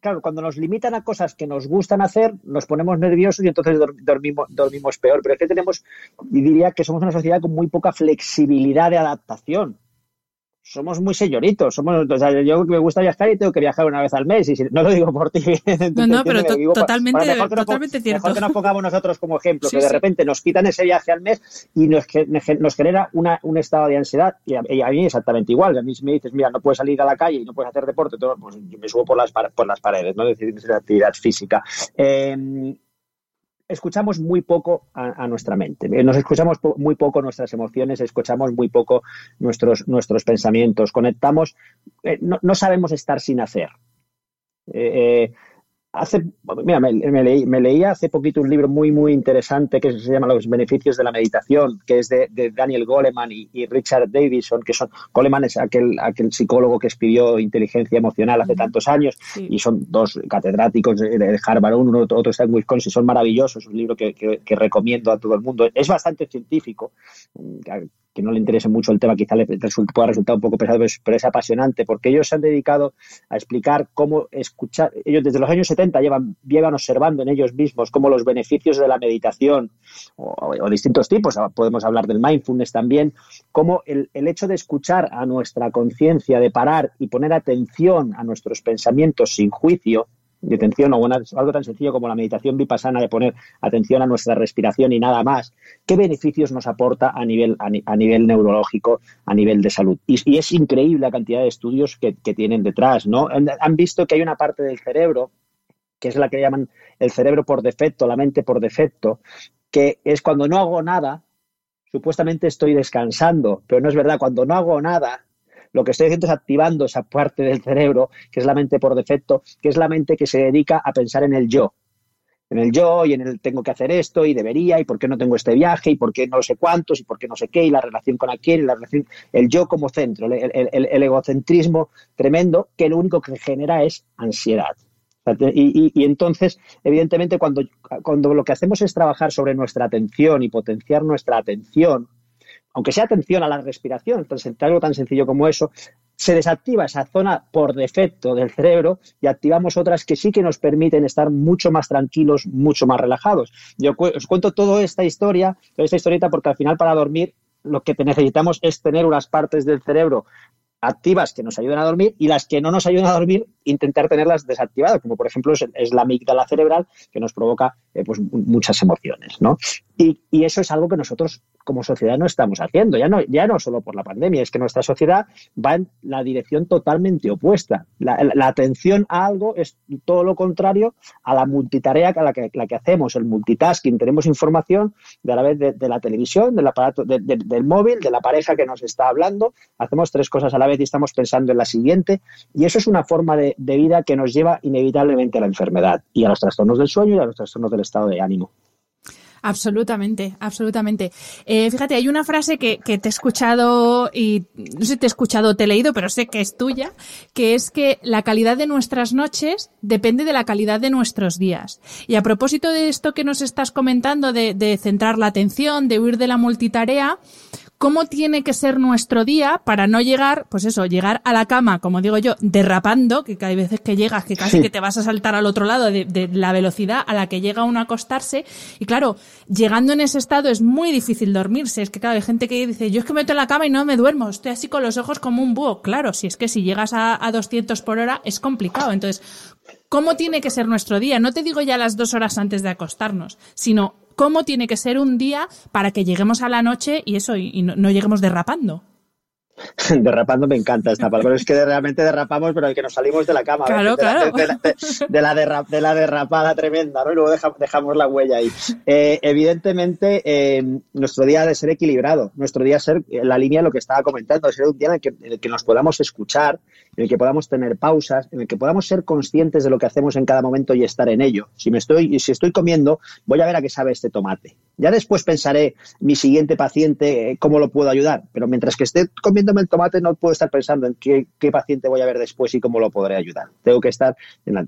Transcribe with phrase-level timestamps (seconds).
[0.00, 3.78] claro, cuando nos limitan a cosas que nos gustan hacer, nos ponemos nerviosos y entonces
[4.02, 5.20] dormimos, dormimos peor.
[5.22, 5.84] Pero es que tenemos,
[6.30, 9.78] y diría que somos una sociedad con muy poca flexibilidad de adaptación
[10.70, 11.74] somos muy señoritos.
[11.74, 14.48] Somos, o sea, yo me gusta viajar y tengo que viajar una vez al mes.
[14.48, 15.40] Y no lo digo por ti.
[15.96, 18.22] No, no, pero totalmente, totalmente cierto.
[18.22, 21.20] Mejor que nos pongamos nosotros como ejemplo, que de repente nos quitan ese viaje al
[21.20, 22.06] mes y nos,
[22.58, 24.36] nos genera una, un estado de ansiedad.
[24.46, 25.76] Y a, mí exactamente igual.
[25.78, 27.70] A mí si me dices, mira, no puedes salir a la calle y no puedes
[27.70, 30.28] hacer deporte, pues yo me subo por las, por las paredes, ¿no?
[30.28, 31.64] Es decir, actividad física.
[31.96, 32.76] Eh,
[33.70, 38.68] escuchamos muy poco a, nuestra mente, eh, nos escuchamos muy poco nuestras emociones, escuchamos muy
[38.68, 39.02] poco
[39.38, 41.56] nuestros, nuestros pensamientos, conectamos,
[42.02, 43.70] eh, no, sabemos estar sin hacer.
[44.72, 45.32] Eh,
[45.92, 46.22] Hace,
[46.64, 50.28] mira, me, leí, me, leía hace poquito un libro muy, muy interesante que se llama
[50.28, 54.88] Los beneficios de la meditación, que es de, Daniel Goleman y, Richard Davison, que son,
[55.12, 60.20] Goleman es aquel, aquel psicólogo que escribió Inteligencia Emocional hace tantos años, y son dos
[60.28, 65.10] catedráticos de, Harvard, uno, otro está en Wisconsin, son maravillosos, un libro que, que recomiendo
[65.10, 65.68] a todo el mundo.
[65.74, 66.92] Es bastante científico,
[68.14, 71.16] que no le interese mucho el tema, quizá le pueda resultar un poco pesado, pero
[71.16, 72.94] es apasionante, porque ellos se han dedicado
[73.28, 77.90] a explicar cómo escuchar, ellos desde los años 70 llevan, llevan observando en ellos mismos
[77.90, 79.70] cómo los beneficios de la meditación
[80.16, 83.14] o, distintos tipos, podemos hablar del mindfulness también,
[83.52, 88.24] cómo el, el hecho de escuchar a nuestra conciencia, de parar y poner atención a
[88.24, 90.06] nuestros pensamientos sin juicio,
[90.40, 91.06] de atención o
[91.36, 95.22] algo tan sencillo como la meditación vipassana de poner atención a nuestra respiración y nada
[95.22, 95.52] más,
[95.86, 99.98] ¿qué beneficios nos aporta a nivel, a, nivel neurológico, a nivel de salud?
[100.06, 103.28] Y, es increíble la cantidad de estudios que, tienen detrás, ¿no?
[103.28, 105.32] Han visto que hay una parte del cerebro,
[106.00, 109.20] que es la que llaman el cerebro por defecto, la mente por defecto,
[109.70, 111.22] que es cuando no hago nada,
[111.92, 115.26] supuestamente estoy descansando, pero no es verdad, cuando no hago nada,
[115.72, 118.94] lo que estoy haciendo es activando esa parte del cerebro, que es la mente por
[118.94, 121.74] defecto, que es la mente que se dedica a pensar en el yo,
[122.50, 125.06] en el yo y en el tengo que hacer esto y debería y por qué
[125.06, 127.48] no tengo este viaje y por qué no sé cuántos y por qué no sé
[127.48, 131.90] qué y la relación con aquel y la relación, el yo como centro, el, egocentrismo
[132.16, 134.76] tremendo que lo único que genera es ansiedad.
[135.54, 137.62] Y, entonces, evidentemente, cuando,
[138.02, 142.08] cuando lo que hacemos es trabajar sobre nuestra atención y potenciar nuestra atención,
[142.72, 144.26] aunque sea atención a la respiración,
[144.60, 145.70] algo tan sencillo como eso,
[146.16, 150.58] se desactiva esa zona por defecto del cerebro y activamos otras que sí que nos
[150.58, 153.52] permiten estar mucho más tranquilos, mucho más relajados.
[153.78, 157.82] Yo os cuento toda esta historia, toda esta historieta, porque al final para dormir lo
[157.82, 160.24] que necesitamos es tener unas partes del cerebro
[160.80, 164.08] activas que nos ayuden a dormir y las que no nos ayudan a dormir, intentar
[164.08, 168.80] tenerlas desactivadas, como por ejemplo es, la amígdala cerebral que nos provoca eh, pues, muchas
[168.82, 169.36] emociones.
[169.40, 169.58] ¿no?
[169.96, 173.46] Y, y, eso es algo que nosotros como sociedad no estamos haciendo, ya no, ya
[173.46, 175.26] no solo por la pandemia, es que nuestra sociedad
[175.56, 177.86] va en la dirección totalmente opuesta.
[177.98, 182.66] La, atención a algo es todo lo contrario a la multitarea que la que, la
[182.66, 183.98] que hacemos, el multitasking.
[183.98, 188.20] Tenemos información de a la vez de, la televisión, del aparato, del móvil, de la
[188.20, 191.58] pareja que nos está hablando, hacemos tres cosas a la vez y estamos pensando en
[191.58, 192.20] la siguiente,
[192.54, 196.24] y eso es una forma de vida que nos lleva inevitablemente a la enfermedad y
[196.24, 198.50] a los trastornos del sueño y a los trastornos del estado de ánimo.
[199.42, 201.12] Absolutamente, absolutamente.
[201.46, 205.06] Eh, fíjate, hay una frase que, que, te he escuchado y no sé si te
[205.06, 206.92] he escuchado o te he leído, pero sé que es tuya,
[207.32, 211.80] que es que la calidad de nuestras noches depende de la calidad de nuestros días.
[212.06, 215.98] Y a propósito de esto que nos estás comentando, de, de centrar la atención, de
[215.98, 217.18] huir de la multitarea,
[217.80, 221.78] cómo tiene que ser nuestro día para no llegar, pues eso, llegar a la cama,
[221.78, 225.02] como digo yo, derrapando, que hay veces que llegas que casi que te vas a
[225.02, 228.44] saltar al otro lado de, la velocidad a la que llega uno a acostarse.
[228.78, 229.16] Y claro,
[229.48, 231.80] llegando en ese estado es muy difícil dormirse.
[231.80, 233.64] Es que claro, hay gente que dice, yo es que me meto en la cama
[233.64, 235.80] y no me duermo, estoy así con los ojos como un búho.
[235.80, 238.92] Claro, si es que si llegas a, a 200 por hora es complicado.
[238.92, 239.22] Entonces,
[239.88, 241.18] ¿cómo tiene que ser nuestro día?
[241.18, 244.98] No te digo ya las dos horas antes de acostarnos, sino cómo tiene que ser
[244.98, 248.82] un día para que lleguemos a la noche y eso, y, no, lleguemos derrapando.
[249.98, 251.36] Derrapando me encanta esta palabra.
[251.36, 253.64] Es que realmente derrapamos, pero el que nos salimos de la cama.
[253.64, 254.30] Claro, de, claro.
[255.08, 257.12] De, la, de, la, derrapada tremenda, ¿no?
[257.12, 258.52] Y luego dejamos la huella ahí.
[258.84, 260.62] Eh, evidentemente, eh,
[260.92, 262.30] nuestro día debe ser equilibrado.
[262.34, 265.32] Nuestro día ser en la línea de lo que estaba comentando, ser un día en
[265.32, 266.60] el que nos podamos escuchar,
[266.96, 269.86] en el que podamos tener pausas, en el que podamos ser conscientes de lo que
[269.86, 271.48] hacemos en cada momento y estar en ello.
[271.56, 274.56] Si me estoy, si estoy comiendo, voy a ver a qué sabe este tomate.
[274.76, 278.24] Ya después pensaré mi siguiente paciente, eh, cómo lo puedo ayudar.
[278.32, 282.00] Pero mientras que esté comiéndome el tomate, no puedo estar pensando en qué, paciente voy
[282.00, 283.48] a ver después y cómo lo podré ayudar.
[283.62, 284.16] Tengo que estar.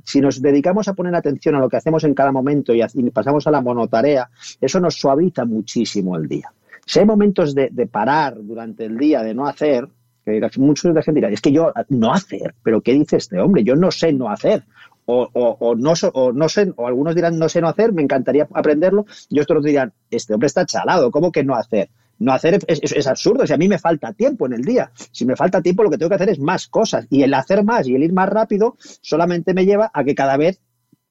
[0.04, 3.46] Si nos dedicamos a poner atención a lo que hacemos en cada momento y, pasamos
[3.46, 6.52] a la monotarea, eso nos suaviza muchísimo el día.
[6.84, 9.88] Si hay momentos de parar durante el día, de no hacer,
[10.58, 13.64] muchos de la gente dirá, es que yo no hacer, pero ¿qué dice este hombre?
[13.64, 14.64] Yo no sé no hacer.
[15.04, 18.46] O, o, no, o no sé, o algunos dirán no sé no hacer, me encantaría
[18.52, 21.90] aprenderlo, y otros dirán, este hombre está chalado, ¿cómo que no hacer?
[22.20, 25.26] No hacer es, es, absurdo, si a mí me falta tiempo en el día, si
[25.26, 27.88] me falta tiempo lo que tengo que hacer es más cosas, y el hacer más
[27.88, 30.60] y el ir más rápido solamente me lleva a que cada vez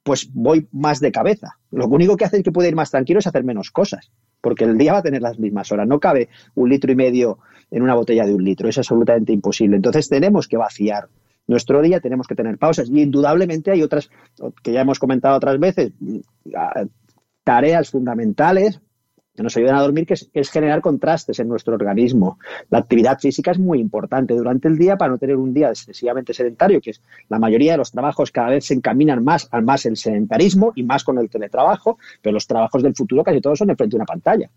[0.03, 1.57] pues voy más de cabeza.
[1.69, 4.63] Lo único que hace es que puede ir más tranquilo es hacer menos cosas, porque
[4.63, 5.87] el día va a tener las mismas horas.
[5.87, 7.39] No cabe un litro y medio
[7.71, 9.77] en una botella de un litro, es absolutamente imposible.
[9.77, 11.07] Entonces tenemos que vaciar
[11.47, 14.09] nuestro día, tenemos que tener pausas y indudablemente hay otras
[14.61, 15.91] que ya hemos comentado otras veces,
[17.43, 18.79] tareas fundamentales
[19.33, 22.37] que nos ayudan a dormir, que es, generar contrastes en nuestro organismo.
[22.69, 26.33] La actividad física es muy importante durante el día para no tener un día excesivamente
[26.33, 29.85] sedentario, que es la mayoría de los trabajos cada vez se encaminan más al más
[29.85, 33.69] el sedentarismo y más con el teletrabajo, pero los trabajos del futuro casi todos son
[33.69, 34.49] enfrente de una pantalla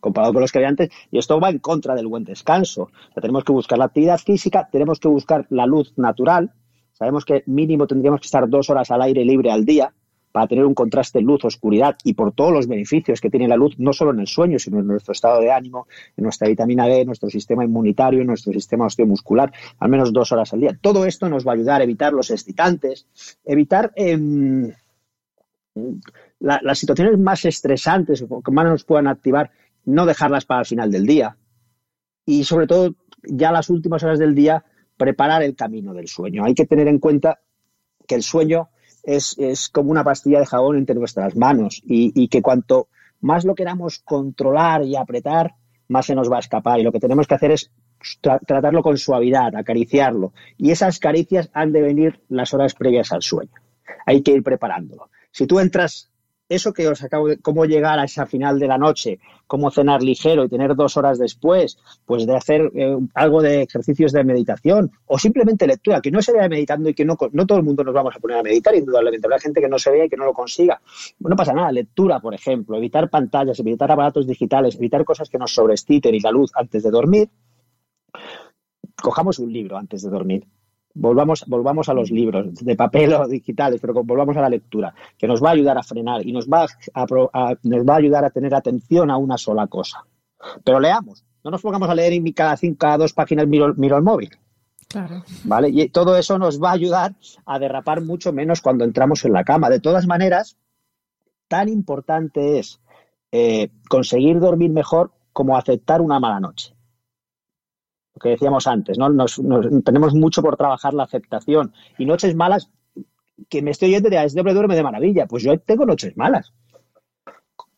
[0.00, 2.90] comparado con los que había antes, y esto va en contra del buen descanso.
[3.14, 6.52] tenemos que buscar la actividad física, tenemos que buscar la luz natural.
[6.92, 9.92] Sabemos que mínimo tendríamos que estar dos horas al aire libre al día,
[10.32, 13.92] para tener un contraste luz-oscuridad y por todos los beneficios que tiene la luz, no
[13.92, 17.06] solo en el sueño, sino en nuestro estado de ánimo, en nuestra vitamina D, en
[17.06, 20.78] nuestro sistema inmunitario, en nuestro sistema osteomuscular, al menos dos horas al día.
[20.80, 23.08] Todo esto nos va a ayudar a evitar los excitantes,
[23.44, 24.70] evitar em,
[26.40, 29.50] las situaciones más estresantes que más nos puedan activar,
[29.88, 31.38] no dejarlas para el final del día.
[32.26, 34.62] Y sobre todo, ya las últimas horas del día,
[34.98, 36.44] preparar el camino del sueño.
[36.44, 37.40] Hay que tener en cuenta
[38.06, 38.68] que el sueño
[39.02, 39.36] es,
[39.72, 42.88] como una pastilla de jabón entre nuestras manos y, que cuanto
[43.20, 45.54] más lo queramos controlar y apretar,
[45.88, 46.78] más se nos va a escapar.
[46.78, 47.70] Y lo que tenemos que hacer es
[48.20, 50.34] tratarlo con suavidad, acariciarlo.
[50.58, 53.54] Y esas caricias han de venir las horas previas al sueño.
[54.04, 55.08] Hay que ir preparándolo.
[55.30, 56.07] Si tú entras
[56.48, 60.02] eso que os acabo de, cómo llegar a esa final de la noche, cómo cenar
[60.02, 64.90] ligero y tener dos horas después, pues de hacer eh, algo de ejercicios de meditación
[65.06, 67.84] o simplemente lectura, que no se vea meditando y que no, no todo el mundo
[67.84, 70.16] nos vamos a poner a meditar, indudablemente, habrá gente que no se vea y que
[70.16, 70.80] no lo consiga.
[71.20, 75.52] No pasa nada, lectura, por ejemplo, evitar pantallas, evitar aparatos digitales, evitar cosas que nos
[75.52, 77.28] sobresciten y la luz antes de dormir.
[79.00, 80.46] Cojamos un libro antes de dormir
[80.94, 85.26] volvamos, volvamos a los libros, de papel o digitales, pero volvamos a la lectura, que
[85.26, 88.30] nos va a ayudar a frenar y nos va a, nos va a ayudar a
[88.30, 90.04] tener atención a una sola cosa.
[90.64, 93.96] Pero leamos, no nos pongamos a leer y cada, cinco, cada dos páginas miro, miro
[93.96, 94.30] el móvil.
[94.88, 95.22] Claro.
[95.44, 95.68] ¿Vale?
[95.68, 97.14] Y todo eso nos va a ayudar
[97.44, 99.68] a derrapar mucho menos cuando entramos en la cama.
[99.68, 100.56] De todas maneras,
[101.46, 102.80] tan importante es
[103.32, 106.77] eh, conseguir dormir mejor como aceptar una mala noche
[108.18, 109.08] que decíamos antes, ¿no?
[109.08, 109.40] Nos,
[109.84, 111.72] tenemos mucho por trabajar la aceptación.
[111.98, 112.70] Y noches malas,
[113.48, 115.26] que me estoy oyendo de este hombre duerme de maravilla.
[115.26, 116.52] Pues yo tengo noches malas.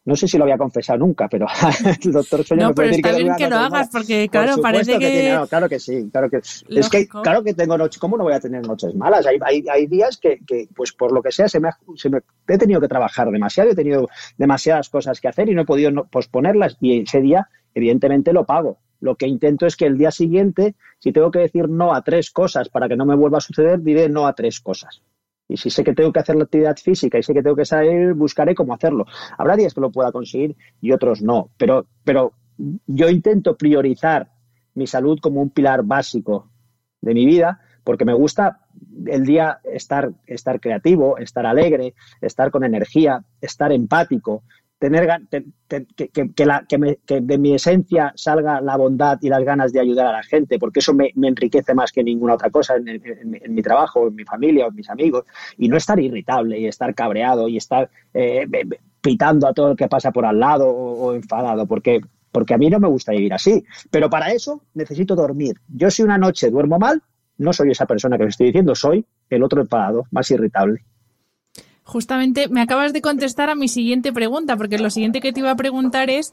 [0.02, 1.47] No sé si lo había confesado nunca, pero
[2.04, 5.38] el doctor Sueño No, pero está bien que lo hagas, porque claro, parece que...
[5.49, 6.38] claro que sí, claro que...
[6.38, 8.00] Es que, claro que tengo noches...
[8.00, 9.26] ¿Cómo no voy a tener noches malas?
[9.26, 12.20] Hay, hay, hay días que, que, pues por lo que sea, se me, se me,
[12.49, 15.92] he tenido que trabajar demasiado, he tenido demasiadas cosas que hacer y no he podido
[16.06, 16.78] posponerlas.
[16.80, 21.12] Y ese día, evidentemente, lo pago lo que intento es que el día siguiente, si
[21.12, 24.09] tengo que decir no a tres cosas para que no me vuelva a suceder, diré
[24.09, 25.02] no a tres cosas.
[25.49, 27.64] Y si sé que tengo que hacer la actividad física y sé que tengo que
[27.64, 29.07] salir, buscaré cómo hacerlo.
[29.37, 31.51] Habrá días que lo pueda conseguir y otros no.
[31.57, 32.33] Pero, pero
[32.87, 34.31] yo intento priorizar
[34.74, 36.51] mi salud como un pilar básico
[37.01, 38.61] de mi vida porque me gusta
[39.07, 44.44] el día estar, estar creativo, estar alegre, estar con energía, estar empático,
[44.81, 50.23] tener que, de mi esencia salga la bondad y las ganas de ayudar a la
[50.23, 54.25] gente, porque eso me, enriquece más que ninguna otra cosa en, mi trabajo, en mi
[54.25, 55.27] familia en mis amigos,
[55.59, 58.47] y no estar irritable y estar cabreado y estar eh,
[59.03, 62.01] pitando a todo el que pasa por al lado o, enfadado, porque,
[62.33, 63.62] porque a mí no me gusta vivir así.
[63.90, 65.61] Pero para eso necesito dormir.
[65.69, 67.03] Yo si una noche duermo mal,
[67.37, 70.85] no soy esa persona que os estoy diciendo, soy el otro enfadado, más irritable.
[71.90, 75.50] Justamente me acabas de contestar a mi siguiente pregunta, porque lo siguiente que te iba
[75.50, 76.31] a preguntar es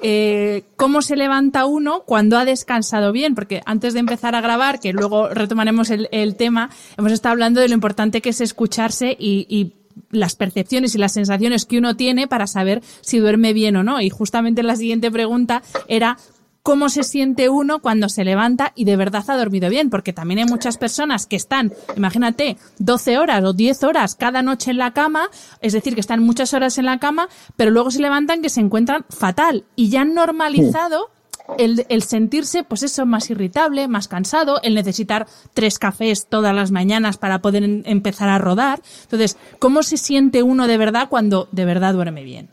[0.00, 4.78] eh, cómo se levanta uno cuando ha descansado bien, porque antes de empezar a grabar,
[4.78, 9.44] que luego retomaremos el, tema, hemos estado hablando de lo importante que es escucharse y,
[9.48, 9.72] y
[10.12, 14.00] las percepciones y las sensaciones que uno tiene para saber si duerme bien o no.
[14.00, 16.16] Y justamente la siguiente pregunta era
[16.62, 20.38] cómo se siente uno cuando se levanta y de verdad ha dormido bien, porque también
[20.38, 24.92] hay muchas personas que están, imagínate, 12 horas o 10 horas cada noche en la
[24.92, 25.28] cama,
[25.60, 28.60] es decir, que están muchas horas en la cama, pero luego se levantan que se
[28.60, 31.10] encuentran fatal y ya han normalizado
[31.58, 36.70] el, el, sentirse, pues eso, más irritable, más cansado, el necesitar tres cafés todas las
[36.70, 38.80] mañanas para poder empezar a rodar.
[39.02, 42.48] Entonces, ¿cómo se siente uno de verdad cuando de verdad duerme bien?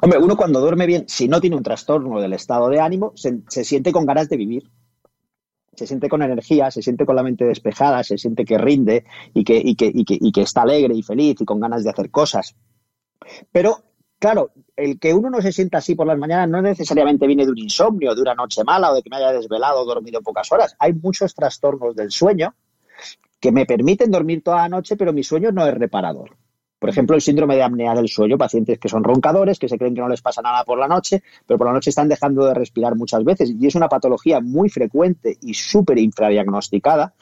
[0.00, 3.64] Hombre, uno cuando duerme bien, si no tiene un trastorno del estado de ánimo, se,
[3.64, 4.70] siente con ganas de vivir.
[5.74, 9.42] Se siente con energía, se siente con la mente despejada, se siente que rinde y
[9.44, 9.74] que, y
[10.32, 12.54] que, está alegre y feliz y con ganas de hacer cosas.
[13.50, 13.82] Pero,
[14.18, 17.52] claro, el que uno no se sienta así por las mañanas no necesariamente viene de
[17.52, 20.52] un insomnio, de una noche mala o de que me haya desvelado o dormido pocas
[20.52, 20.76] horas.
[20.78, 22.54] Hay muchos trastornos del sueño
[23.40, 26.36] que me permiten dormir toda la noche, pero mi sueño no es reparador.
[26.82, 29.94] Por ejemplo, el síndrome de apnea del sueño, pacientes que son roncadores, que se creen
[29.94, 32.54] que no les pasa nada por la noche, pero por la noche están dejando de
[32.54, 33.54] respirar muchas veces.
[33.56, 37.14] Y es una patología muy frecuente y súper infradiagnosticada.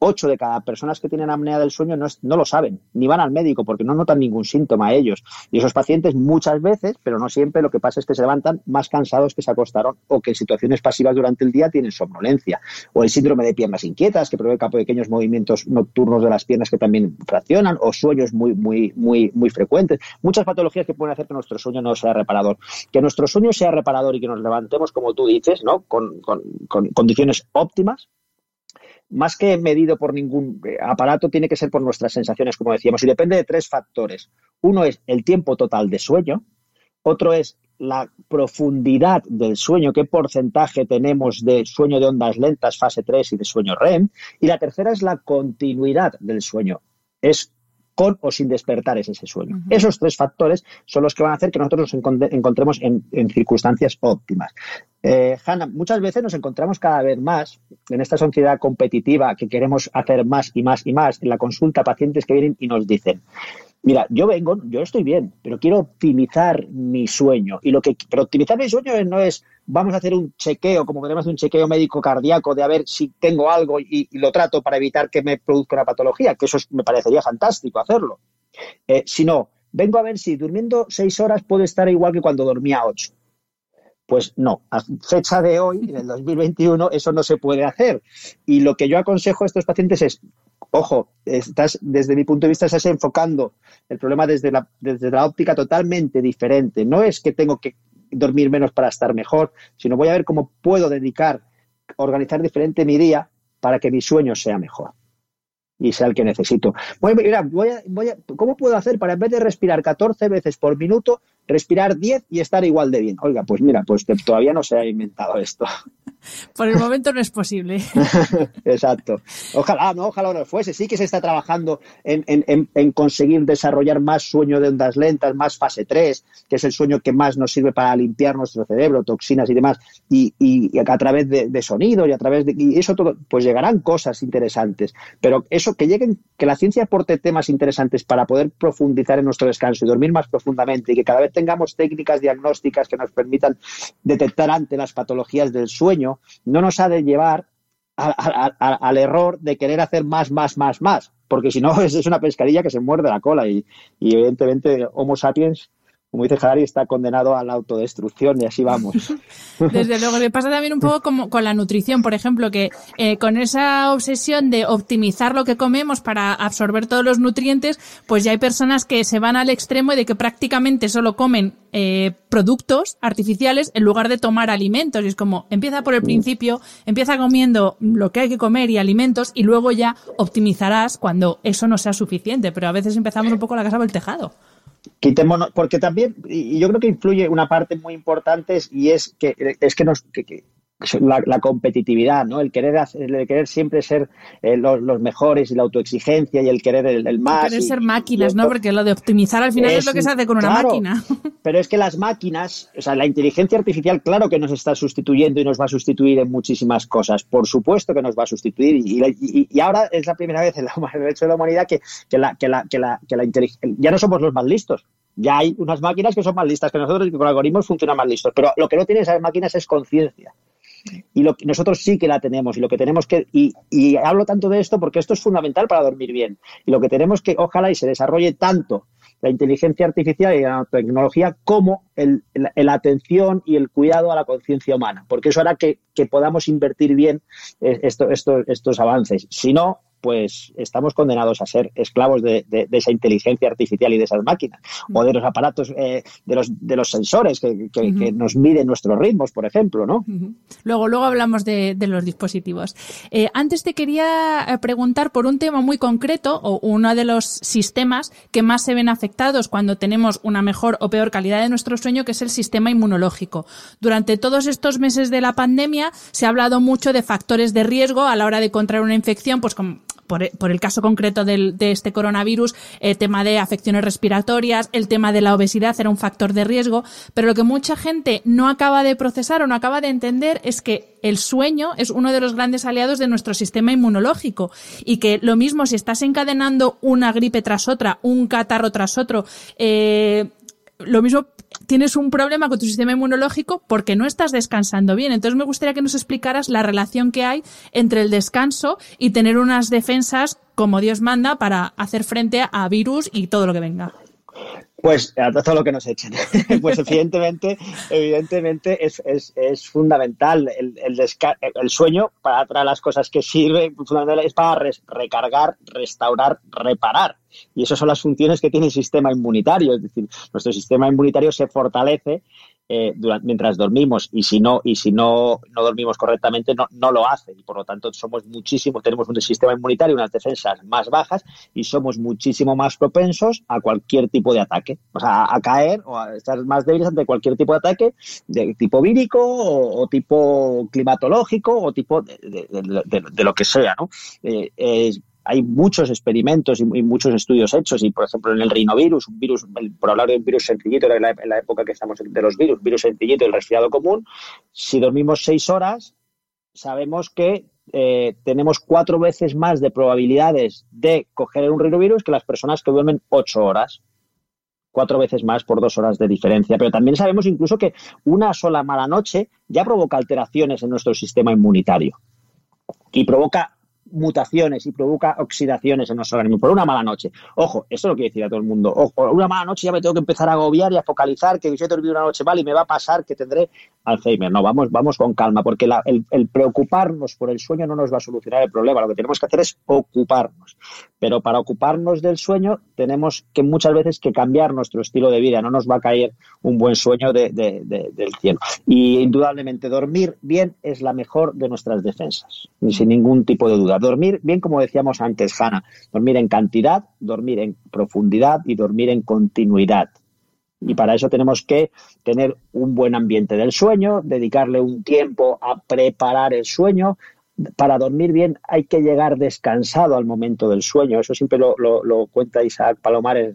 [0.00, 3.20] Ocho de cada personas que tienen apnea del sueño no, no lo saben, ni van
[3.20, 5.22] al médico porque no notan ningún síntoma ellos.
[5.52, 8.62] Y esos pacientes muchas veces, pero no siempre, lo que pasa es que se levantan
[8.66, 12.60] más cansados que se acostaron o que en situaciones pasivas durante el día tienen somnolencia.
[12.92, 16.78] O el síndrome de piernas inquietas, que provoca pequeños movimientos nocturnos de las piernas que
[16.78, 20.00] también fraccionan, o sueños muy, muy, muy, muy frecuentes.
[20.22, 22.58] Muchas patologías que pueden hacer que nuestro sueño no sea reparador.
[22.90, 25.82] Que nuestro sueño sea reparador y que nos levantemos, como tú dices, ¿no?
[25.82, 28.08] con, con, con condiciones óptimas,
[29.10, 33.02] más que medido por ningún eh, aparato, tiene que ser por nuestras sensaciones, como decíamos,
[33.04, 34.30] y depende de tres factores.
[34.60, 36.42] Uno es el tiempo total de sueño,
[37.02, 43.02] otro es la profundidad del sueño, qué porcentaje tenemos de sueño de ondas lentas, fase
[43.02, 44.08] 3 y de sueño REM,
[44.40, 46.80] y la tercera es la continuidad del sueño.
[47.20, 47.52] Es
[47.94, 49.62] con o sin despertar ese sueño.
[49.70, 53.96] Esos tres factores son los que van a hacer que nosotros nos encontremos en, circunstancias
[54.00, 54.52] óptimas.
[55.02, 59.90] Eh, Hanna, muchas veces nos encontramos cada vez más en esta sociedad competitiva que queremos
[59.92, 61.22] hacer más y más y más.
[61.22, 63.22] En la consulta, pacientes que vienen y nos dicen,
[63.84, 67.58] Mira, yo vengo, yo estoy bien, pero quiero optimizar mi sueño.
[67.62, 71.02] Y lo que, pero optimizar mi sueño no es vamos a hacer un chequeo, como
[71.02, 74.62] podemos hacer un chequeo médico cardíaco de a ver si tengo algo y, lo trato
[74.62, 78.20] para evitar que me produzca una patología, que eso me parecería fantástico hacerlo.
[78.88, 82.86] Eh, sino, vengo a ver si durmiendo seis horas puedo estar igual que cuando dormía
[82.86, 83.12] ocho.
[84.06, 88.02] Pues no, a fecha de hoy, en el 2021, eso no se puede hacer.
[88.46, 90.20] Y lo que yo aconsejo a estos pacientes es,
[90.70, 93.54] ojo, estás, desde mi punto de vista, estás enfocando
[93.88, 96.84] el problema desde la, desde la óptica totalmente diferente.
[96.84, 97.76] No es que tengo que
[98.10, 101.42] dormir menos para estar mejor, sino voy a ver cómo puedo dedicar,
[101.96, 103.28] organizar diferente mi día
[103.60, 104.92] para que mi sueño sea mejor
[105.78, 106.74] y sea el que necesito.
[107.00, 111.20] Mira, voy a, ¿Cómo puedo hacer para en vez de respirar 14 veces por minuto,
[111.46, 113.16] respirar 10 y estar igual de bien?
[113.22, 115.66] Oiga, pues mira, pues todavía no se ha inventado esto.
[116.54, 117.82] Por el momento no es posible.
[118.64, 119.20] Exacto.
[119.54, 120.72] Ojalá, no, ojalá no fuese.
[120.72, 125.34] Sí que se está trabajando en, en, en, conseguir desarrollar más sueño de ondas lentas,
[125.34, 129.02] más fase 3, que es el sueño que más nos sirve para limpiar nuestro cerebro,
[129.02, 132.54] toxinas y demás, y, y, a través de, de, sonido y a través de...
[132.56, 134.94] Y eso todo, pues llegarán cosas interesantes.
[135.20, 139.46] Pero eso, que lleguen, que la ciencia aporte temas interesantes para poder profundizar en nuestro
[139.46, 143.58] descanso y dormir más profundamente y que cada vez tengamos técnicas diagnósticas que nos permitan
[144.02, 146.13] detectar ante las patologías del sueño,
[146.44, 147.46] no nos ha de llevar
[147.96, 152.62] al error de querer hacer más, más, más, más, porque si no es, una pescadilla
[152.62, 153.64] que se muerde la cola y,
[154.00, 155.70] y evidentemente Homo sapiens
[156.14, 158.94] como dice Harari, está condenado a la autodestrucción y así vamos.
[159.58, 163.16] Desde luego, le pasa también un poco como con la nutrición, por ejemplo, que eh,
[163.16, 168.30] con esa obsesión de optimizar lo que comemos para absorber todos los nutrientes, pues ya
[168.30, 172.96] hay personas que se van al extremo y de que prácticamente solo comen eh, productos
[173.00, 175.02] artificiales en lugar de tomar alimentos.
[175.02, 176.04] Y es como, empieza por el mm.
[176.04, 181.40] principio, empieza comiendo lo que hay que comer y alimentos y luego ya optimizarás cuando
[181.42, 182.52] eso no sea suficiente.
[182.52, 184.32] Pero a veces empezamos un poco la casa por el tejado
[185.04, 189.34] quitémonos, porque también, y yo creo que influye una parte muy importante y es que
[189.60, 190.44] es que nos que,
[191.00, 192.40] la, competitividad, ¿no?
[192.40, 194.08] El querer, el querer siempre ser
[194.42, 197.44] eh, los, mejores y la autoexigencia y el querer el, más.
[197.44, 198.48] Querer ser máquinas, ¿no?
[198.48, 201.02] Porque lo de optimizar al final es, lo que se hace con una máquina.
[201.42, 205.40] Pero es que las máquinas, o sea, la inteligencia artificial, claro que nos está sustituyendo
[205.40, 207.22] y nos va a sustituir en muchísimas cosas.
[207.22, 208.76] Por supuesto que nos va a sustituir.
[208.76, 211.80] Y, y, ahora es la primera vez en, la, el hecho de la humanidad que,
[212.08, 213.24] que la, que la, que la, que la
[213.78, 214.84] ya no somos los más listos.
[215.16, 217.96] Ya hay unas máquinas que son más listas que nosotros y que con algoritmos funcionan
[217.96, 218.32] más listos.
[218.34, 220.34] Pero lo que no tienen esas máquinas es conciencia.
[221.14, 224.26] Y lo nosotros sí que la tenemos y lo que tenemos que y, y, hablo
[224.26, 226.38] tanto de esto porque esto es fundamental para dormir bien.
[226.66, 228.86] Y lo que tenemos que ojalá y se desarrolle tanto
[229.22, 234.76] la inteligencia artificial y la tecnología como la, atención y el cuidado a la conciencia
[234.76, 237.22] humana porque eso hará que, que podamos invertir bien
[237.60, 239.26] eh, esto, esto, estos avances.
[239.30, 244.22] Si no pues estamos condenados a ser esclavos de, esa inteligencia artificial y de esas
[244.22, 244.60] máquinas,
[244.92, 249.32] o de los aparatos, eh, de, los, de los sensores que, nos miden nuestros ritmos,
[249.32, 250.04] por ejemplo, ¿no?
[250.62, 252.76] Luego, luego hablamos de, los dispositivos.
[253.10, 257.24] Eh, antes te quería eh, preguntar por un tema muy concreto, o uno de los
[257.24, 261.78] sistemas que más se ven afectados cuando tenemos una mejor o peor calidad de nuestro
[261.78, 263.46] sueño, que es el sistema inmunológico.
[263.80, 268.02] Durante todos estos meses de la pandemia se ha hablado mucho de factores de riesgo
[268.02, 271.56] a la hora de contraer una infección, pues como por, por el caso concreto del,
[271.56, 275.96] de este coronavirus, el tema de afecciones respiratorias, el tema de la obesidad era un
[275.96, 279.80] factor de riesgo, pero lo que mucha gente no acaba de procesar o no acaba
[279.80, 283.72] de entender es que el sueño es uno de los grandes aliados de nuestro sistema
[283.72, 284.50] inmunológico
[284.84, 289.24] y que lo mismo si estás encadenando una gripe tras otra, un catarro tras otro,
[289.58, 290.30] eh,
[290.78, 291.26] lo mismo
[291.66, 295.12] tienes un problema con tu sistema inmunológico porque no estás descansando bien.
[295.12, 299.38] Entonces me gustaría que nos explicaras la relación que hay entre el descanso y tener
[299.38, 303.92] unas defensas como Dios manda para hacer frente a virus y todo lo que venga.
[304.84, 306.12] Pues a todo lo que nos echen.
[306.60, 307.56] pues evidentemente,
[307.88, 313.72] evidentemente es, es, es fundamental el, el, el, sueño para otras las cosas que sirve,
[314.22, 317.16] es para recargar, restaurar, reparar.
[317.54, 319.74] Y esas son las funciones que tiene el sistema inmunitario.
[319.74, 322.22] Es decir, nuestro sistema inmunitario se fortalece
[322.68, 326.92] eh, durante, mientras dormimos y si no y si no, no dormimos correctamente no, no
[326.92, 330.88] lo hace y por lo tanto somos muchísimo tenemos un sistema inmunitario unas defensas más
[330.88, 331.22] bajas
[331.52, 335.98] y somos muchísimo más propensos a cualquier tipo de ataque o sea a caer o
[335.98, 337.94] a estar más débiles ante cualquier tipo de ataque
[338.28, 343.90] de tipo vírico o, tipo climatológico o tipo de, de, de, lo que sea ¿no?
[344.22, 344.92] Eh,
[345.24, 349.46] hay muchos experimentos y, muchos estudios hechos y, por ejemplo, en el rinovirus, un virus,
[349.80, 352.82] por hablar de un virus sencillito, en la, época que estamos de los virus, virus
[352.82, 354.04] sencillito, el resfriado común,
[354.52, 355.94] si dormimos seis horas,
[356.52, 362.24] sabemos que eh, tenemos cuatro veces más de probabilidades de coger un rinovirus que las
[362.24, 363.82] personas que duermen ocho horas.
[364.70, 366.58] Cuatro veces más por dos horas de diferencia.
[366.58, 371.32] Pero también sabemos incluso que una sola mala noche ya provoca alteraciones en nuestro sistema
[371.32, 371.96] inmunitario
[372.90, 373.53] y provoca
[373.94, 377.10] mutaciones y provoca oxidaciones en nuestro organismo por una mala noche.
[377.36, 378.72] Ojo, eso lo quiere decir a todo el mundo.
[378.74, 381.56] Ojo, una mala noche ya me tengo que empezar a agobiar y a focalizar que
[381.56, 383.48] yo he dormido una noche mal y me va a pasar que tendré
[383.84, 384.30] Alzheimer.
[384.30, 388.00] No, vamos, vamos con calma, porque el, preocuparnos por el sueño no nos va a
[388.00, 388.80] solucionar el problema.
[388.80, 390.56] Lo que tenemos que hacer es ocuparnos.
[390.98, 395.42] Pero para ocuparnos del sueño tenemos que muchas veces que cambiar nuestro estilo de vida.
[395.42, 398.38] No nos va a caer un buen sueño del cielo.
[398.66, 403.78] Y indudablemente dormir bien es la mejor de nuestras defensas, sin ningún tipo de duda.
[403.84, 409.02] Dormir bien, como decíamos antes, Hanna, dormir en cantidad, dormir en profundidad y dormir en
[409.02, 409.90] continuidad.
[410.60, 411.70] Y para eso tenemos que
[412.02, 416.96] tener un buen ambiente del sueño, dedicarle un tiempo a preparar el sueño,
[417.56, 421.00] para dormir bien hay que llegar descansado al momento del sueño.
[421.00, 423.34] Eso siempre lo, cuenta Isaac Palomares,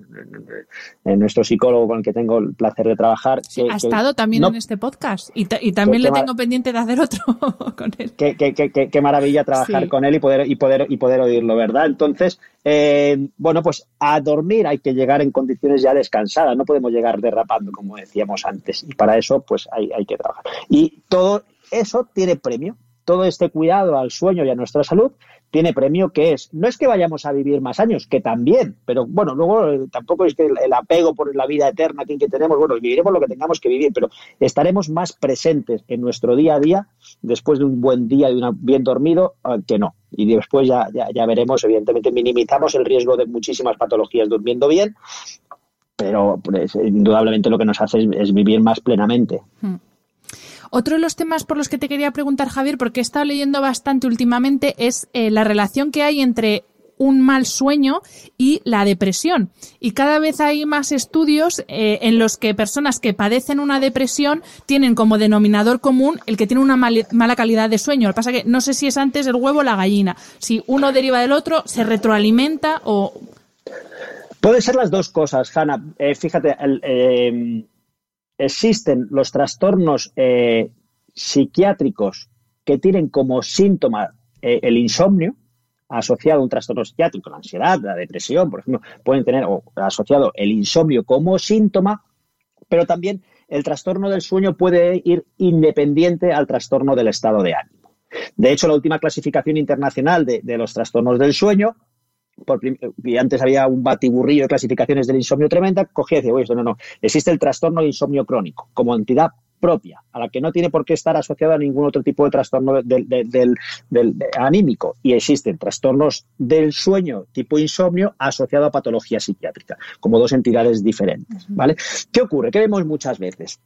[1.04, 3.42] nuestro psicólogo con el que tengo el placer de trabajar.
[3.70, 7.20] ha estado también en este podcast y, también le tengo pendiente de hacer otro
[7.76, 8.14] con él.
[8.14, 11.86] Qué, maravilla trabajar con él y poder, y, poder, y poder oírlo, ¿verdad?
[11.86, 16.92] Entonces, eh, bueno, pues a dormir hay que llegar en condiciones ya descansadas, no podemos
[16.92, 20.44] llegar derrapando, como decíamos antes, y para eso pues hay, hay que trabajar.
[20.70, 22.78] Y todo eso tiene premio
[23.10, 25.12] todo este cuidado al sueño y a nuestra salud
[25.50, 29.08] tiene premio que es, no es que vayamos a vivir más años, que también, pero
[29.08, 32.76] bueno, luego eh, tampoco es que el, apego por la vida eterna que, tenemos, bueno,
[32.80, 36.88] viviremos lo que tengamos que vivir, pero estaremos más presentes en nuestro día a día
[37.24, 39.96] después de un buen día y un bien dormido ah, que no.
[40.12, 44.96] Y después ya, ya, veremos, evidentemente minimizamos el riesgo de muchísimas patologías durmiendo bien,
[45.96, 49.42] pero pues, indudablemente lo que nos hace es, vivir más plenamente.
[49.62, 49.78] Hmm.
[50.70, 53.62] Otro de los temas por los que te quería preguntar, Javier, porque he estado leyendo
[53.62, 56.66] bastante últimamente, es eh, la relación que hay entre
[57.00, 58.02] un mal sueño
[58.38, 59.50] y la depresión.
[59.80, 64.44] Y cada vez hay más estudios eh, en los que personas que padecen una depresión
[64.66, 68.10] tienen como denominador común el que tiene una mala calidad de sueño.
[68.10, 70.18] Lo que pasa es que no sé si es antes el huevo o la gallina.
[70.40, 73.14] Si uno deriva del otro, se retroalimenta o...
[74.42, 75.82] Puede ser las dos cosas, Hanna.
[75.98, 77.66] Eh, fíjate, el,
[78.40, 80.72] existen los trastornos eh,
[81.14, 82.30] psiquiátricos
[82.64, 85.36] que tienen como síntoma eh, el insomnio,
[85.90, 90.52] asociado a un trastorno psiquiátrico, la ansiedad, la depresión, por ejemplo, pueden tener asociado el
[90.52, 92.04] insomnio como síntoma,
[92.70, 97.96] pero también el trastorno del sueño puede ir independiente al trastorno del estado de ánimo.
[98.38, 101.76] De hecho, la última clasificación internacional de los trastornos del sueño
[103.04, 106.64] y antes había un batiburrillo de clasificaciones del insomnio tremenda, cogía y decía, oye, no,
[106.64, 110.70] no, existe el trastorno de insomnio crónico como entidad propia, a la que no tiene
[110.70, 113.56] por qué estar asociada a ningún otro tipo de trastorno del,
[114.38, 114.96] anímico.
[115.04, 121.46] Y existen trastornos del sueño tipo insomnio asociado a patología psiquiátrica, como dos entidades diferentes.
[121.50, 121.76] ¿vale?
[122.12, 122.52] ¿Qué ocurre?
[122.52, 123.60] ¿Qué vemos muchas veces?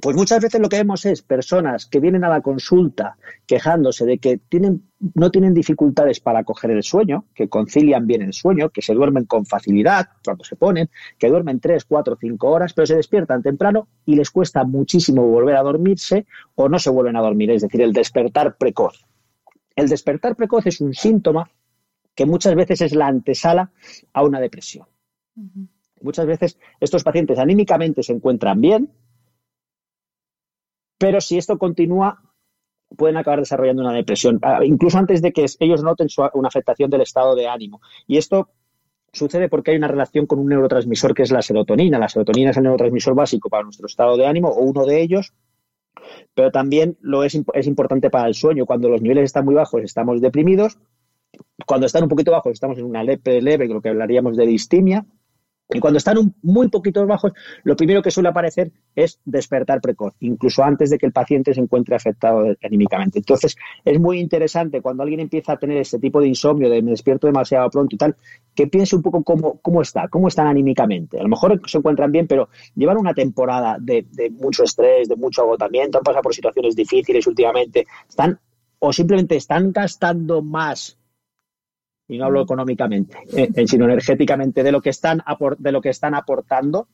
[0.00, 4.18] Pues muchas veces lo que vemos es personas que vienen a la consulta quejándose de
[4.18, 4.82] que tienen,
[5.14, 9.24] no tienen dificultades para coger el sueño, que concilian bien el sueño, que se duermen
[9.24, 13.88] con facilidad cuando se ponen, que duermen 3, 4, 5 horas, pero se despiertan temprano
[14.04, 17.80] y les cuesta muchísimo volver a dormirse o no se vuelven a dormir, es decir,
[17.80, 19.06] el despertar precoz.
[19.74, 21.50] El despertar precoz es un síntoma
[22.14, 23.70] que muchas veces es la antesala
[24.12, 24.86] a una depresión.
[26.02, 28.90] Muchas veces estos pacientes anímicamente se encuentran bien,
[30.98, 32.22] pero si esto continúa,
[32.96, 37.02] pueden acabar desarrollando una depresión, ah, incluso antes de que ellos noten una afectación del
[37.02, 37.80] estado de ánimo.
[38.06, 38.50] Y esto
[39.12, 41.98] sucede porque hay una relación con un neurotransmisor que es la serotonina.
[41.98, 45.32] La serotonina es el neurotransmisor básico para nuestro estado de ánimo o uno de ellos,
[46.34, 48.66] pero también lo es, es importante para el sueño.
[48.66, 50.78] Cuando los niveles están muy bajos estamos deprimidos,
[51.66, 55.06] cuando están un poquito bajos estamos en una leve, leve lo que hablaríamos de distimia,
[55.68, 57.32] y cuando están un, muy poquitos bajos,
[57.64, 61.60] lo primero que suele aparecer es despertar precoz, incluso antes de que el paciente se
[61.60, 63.18] encuentre afectado anímicamente.
[63.18, 66.92] Entonces, es muy interesante cuando alguien empieza a tener este tipo de insomnio, de me
[66.92, 68.16] despierto demasiado pronto y tal,
[68.54, 71.18] que piense un poco cómo, cómo está, cómo están anímicamente.
[71.18, 75.16] A lo mejor se encuentran bien, pero llevan una temporada de, de mucho estrés, de
[75.16, 78.38] mucho agotamiento, han pasado por situaciones difíciles últimamente, están
[78.78, 80.98] o simplemente están gastando más
[82.08, 85.22] y no hablo económicamente, eh, eh, sino energéticamente, de lo que están,
[85.58, 86.88] de lo que están aportando,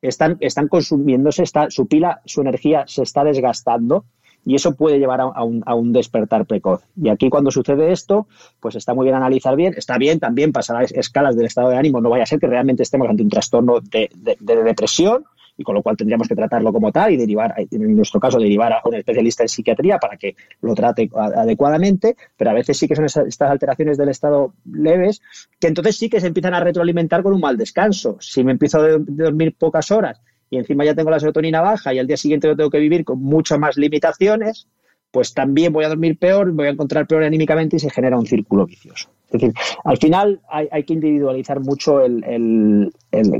[0.00, 4.04] están, están consumiéndose, está, su pila, su energía se está desgastando
[4.46, 6.84] y eso puede llevar a, un, a, un, despertar precoz.
[7.00, 8.28] Y aquí cuando sucede esto,
[8.60, 11.78] pues está muy bien analizar bien, está bien también pasar a escalas del estado de
[11.78, 15.24] ánimo, no vaya a ser que realmente estemos ante un trastorno de, de depresión
[15.56, 18.72] y con lo cual tendríamos que tratarlo como tal y derivar, en nuestro caso, derivar
[18.72, 22.96] a un especialista en psiquiatría para que lo trate adecuadamente, pero a veces sí que
[22.96, 25.22] son estas alteraciones del estado leves
[25.58, 28.16] que entonces sí que se empiezan a retroalimentar con un mal descanso.
[28.20, 31.98] Si me empiezo a dormir pocas horas y encima ya tengo la serotonina baja y
[31.98, 34.68] al día siguiente lo tengo que vivir con muchas más limitaciones,
[35.14, 38.26] pues también voy a dormir peor, voy a encontrar peor anímicamente y se genera un
[38.26, 39.10] círculo vicioso.
[39.28, 42.92] Es decir, al final hay, que individualizar mucho el,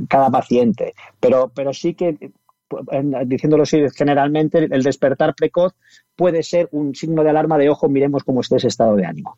[0.08, 2.30] cada paciente, pero, pero sí que
[3.26, 5.74] diciéndolo así generalmente, el despertar precoz
[6.14, 9.36] puede ser un signo de alarma de ojo, miremos cómo está ese estado de ánimo.